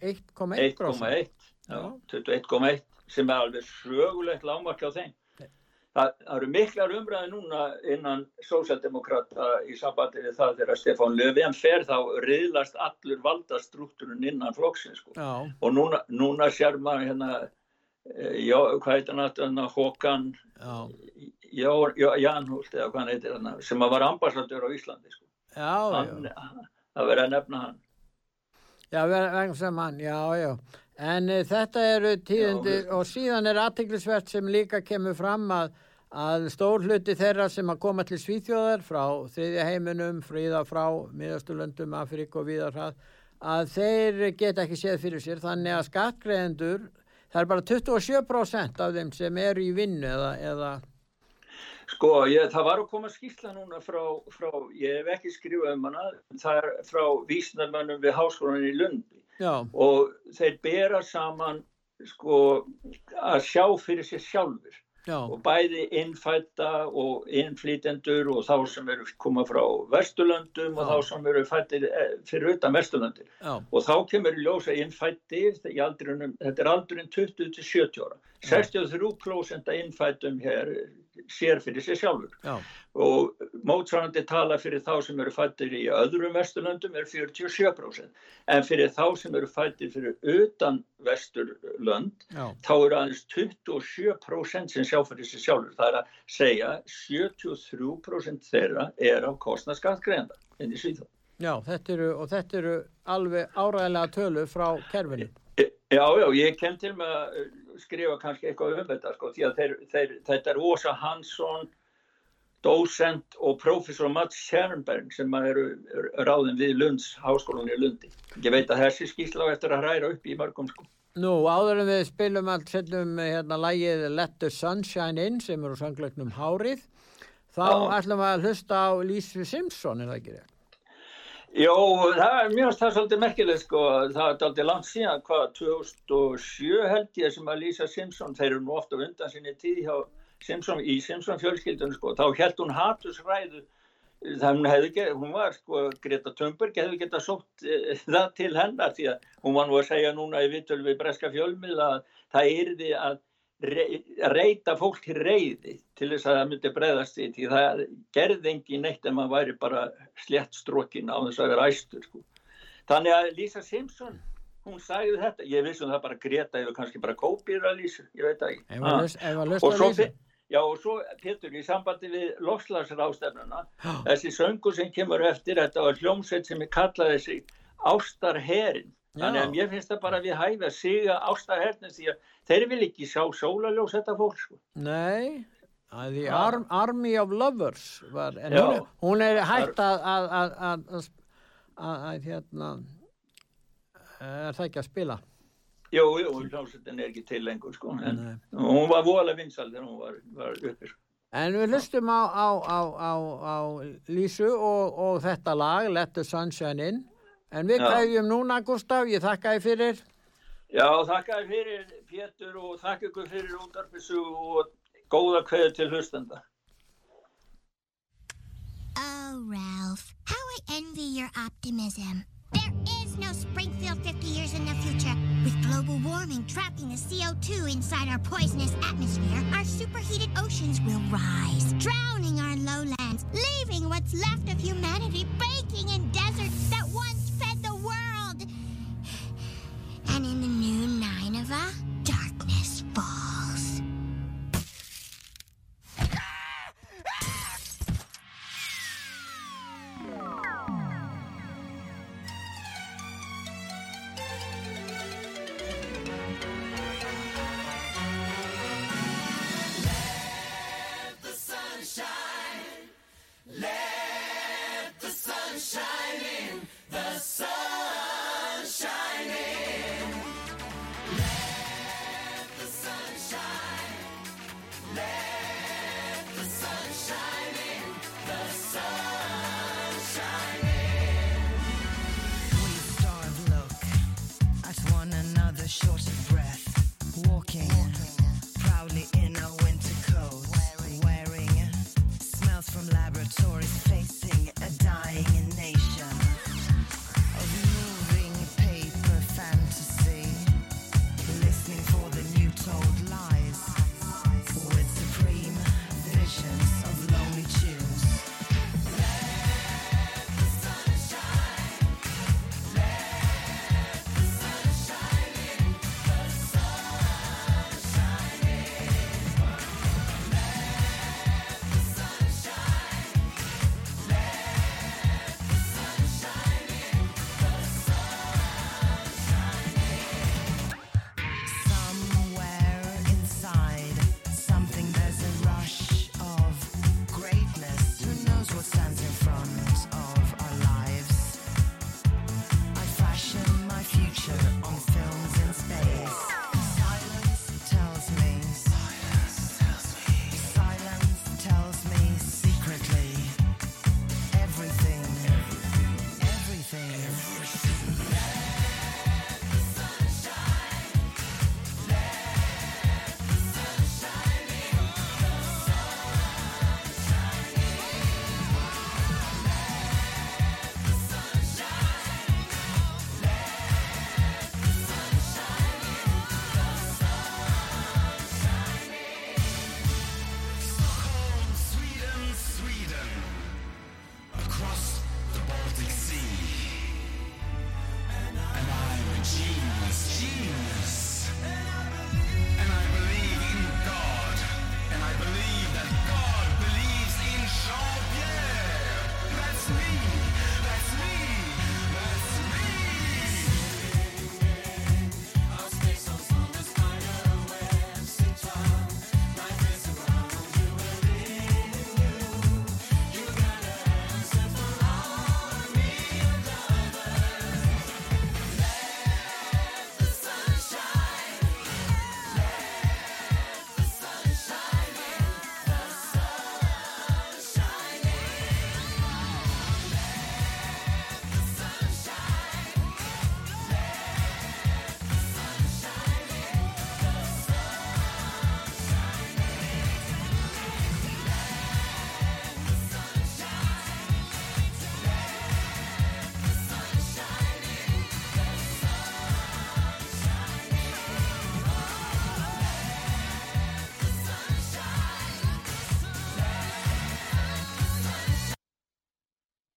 [0.00, 1.28] 1,1
[1.68, 5.12] 21,1 sem er alveg sögulegt lágmark á þeim.
[5.96, 7.60] Það, það eru miklar umræði núna
[7.94, 11.96] innan sósjaldemokrata í sambandi við það þegar Stefán Löfven fer þá
[12.26, 15.16] riðlast allur valdastruktúrun innan flokksins sko.
[15.16, 17.30] og núna, núna sér maður hérna
[18.14, 20.28] eh, já, hvað heitir hann Håkan
[21.52, 25.24] Jan Hult eða hvað hann heitir hann sem var ambassadör á Íslandi sko.
[25.56, 26.28] já, hann,
[26.94, 27.78] það verið að nefna hann.
[28.88, 30.52] Já, vegna sem hann, já, já.
[30.98, 35.74] En e, þetta eru tíðindi já, og síðan er aðtiklisvert sem líka kemur fram að,
[36.10, 39.02] að stór hluti þeirra sem að koma til Svíþjóðar frá
[39.34, 42.80] þriðja heiminum, fríða frá miðasturlöndum, Afrík og viðar
[43.38, 45.42] að þeir geta ekki séð fyrir sér.
[45.44, 46.88] Þannig að skattgreðendur,
[47.28, 50.72] það er bara 27% af þeim sem eru í vinnu eða, eða
[51.88, 54.02] Sko, ég, það var að koma skýrsla núna frá,
[54.34, 56.02] frá, ég hef ekki skrifað um hana,
[56.42, 59.64] það er frá vísnarmönnum við háskólan í Lundi Já.
[59.72, 61.62] og þeir bera saman
[62.06, 62.66] sko
[63.16, 64.76] að sjá fyrir sér sjálfur
[65.08, 65.16] Já.
[65.22, 69.62] og bæði innfætta og innflýtendur og þá sem eru koma frá
[69.94, 70.90] Vesturlöndum og Já.
[70.90, 75.56] þá sem eru fættir eh, fyrir utan Vesturlöndir og þá kemur í ljós að innfættir
[75.64, 80.74] þetta er aldrin 20 til 70 ára 63% af innfættum hér
[81.32, 82.54] sér fyrir sér sjálfur Já.
[82.94, 88.08] og mótsvarandi tala fyrir þá sem eru fættir í öðrum vesturlöndum er 47%
[88.54, 92.48] en fyrir þá sem eru fættir fyrir utan vesturlönd Já.
[92.64, 98.90] þá eru aðeins 27% sem sjá fyrir sér sjálfur það er að segja 73% þeirra
[98.98, 102.72] er á kostnað skattgreðanda inn í Svíþjóð Já, þetta eru, og þetta eru
[103.14, 105.28] alveg áræðilega tölu frá kerfinu.
[105.88, 107.36] Já, já, ég kem til með að
[107.82, 111.68] skrifa kannski eitthvað um þetta sko, því að þeir, þeir, þetta er Ósa Hansson,
[112.66, 115.64] dósent og professor Mats Kjernberg sem eru
[115.94, 118.10] eru ráðin við Lunds, háskólan í Lundi.
[118.42, 120.86] Ég veit að þessi skýrsla á eftir að hræra upp í mörgum sko.
[121.18, 125.78] Nú, áður en við spilum allt setjum hérna lægið Let the Sunshine In sem eru
[125.78, 126.84] sangleiknum Hárið,
[127.54, 127.98] þá Já.
[127.98, 130.57] ætlum við að hlusta á Lísu Simpson, er það ekki rétt?
[131.56, 131.74] Jó,
[132.12, 133.80] það er mjög er svolítið merkilegt sko,
[134.12, 138.60] það er aldrei langt síðan, hvað, 2007 held ég sem að Lisa Simpson, þeir eru
[138.66, 139.94] nú ofta undan sinni tíð hjá
[140.44, 143.62] Simpson, í Simpson fjölskyldun sko, þá held hún hatusræðu,
[144.68, 149.08] hefði ekki, hún var sko, Greta Thunberg hefði getað sótt e, það til hennar því
[149.14, 152.02] að hún var nú að segja núna í vitölu við breska fjölmil að
[152.34, 152.52] það að
[152.84, 153.18] rey- að
[153.60, 157.80] reyta fólk til reyði til þess að það myndi breyðast því því það
[158.14, 159.80] gerði engin neitt en maður væri bara
[160.22, 162.22] slétt strókin á þess að vera æstur sko.
[162.86, 164.20] þannig að Lisa Simpson
[164.68, 168.28] hún sagði þetta, ég vissum það bara Greta eða kannski bara kópir að Lisa ég
[168.28, 169.02] veit ekki Ah.
[169.62, 169.90] og svo,
[170.50, 173.64] já, og svo Pétur, í sambandi við lofslagsrástefnuna
[174.06, 177.44] þessi söngu sem kemur eftir þetta var hljómsveit sem er kallaði sig
[177.86, 182.66] Ástarherin þannig að mér finnst það bara við hæfi að siga Ástarhernin því að þeir
[182.72, 184.58] vil ekki sjá sólaljós þetta fólk sko.
[184.74, 185.44] Nei,
[185.88, 186.04] Ha.
[186.36, 191.06] Arm, Army of Lovers var, en hún hún er hægt að, að, að, að,
[191.78, 192.68] að, hérna,
[194.20, 195.16] er það ekki að spila?
[195.88, 197.94] jú, jú, hljómsveitin er ekki til lengur sko.
[198.04, 198.34] en Nei.
[198.52, 200.92] hún var voðalega vinsal þegar hún var, var uppir
[201.32, 203.12] En við lustum á, á, á, á,
[203.44, 203.56] á
[204.08, 207.00] Lísu og, og þetta lag, Let the Sunshine In.
[207.50, 207.88] En við Já.
[207.94, 210.02] kæðjum núna, Gustaf, ég þakka þið fyrir.
[210.68, 214.66] Já, þakka þér fyrir Pétur og þakka ykkur fyrir útarpissu og
[215.08, 216.42] góða kveðu til hlustenda
[219.00, 222.24] Oh, Ralph, how I envy your optimism.
[222.52, 225.14] There is no Springfield 50 years in the future.
[225.44, 231.72] With global warming trapping the CO2 inside our poisonous atmosphere, our superheated oceans will rise,
[231.78, 236.84] drowning our lowlands, leaving what's left of humanity baking in deserts that
[240.18, 241.87] And in the new Nineveh,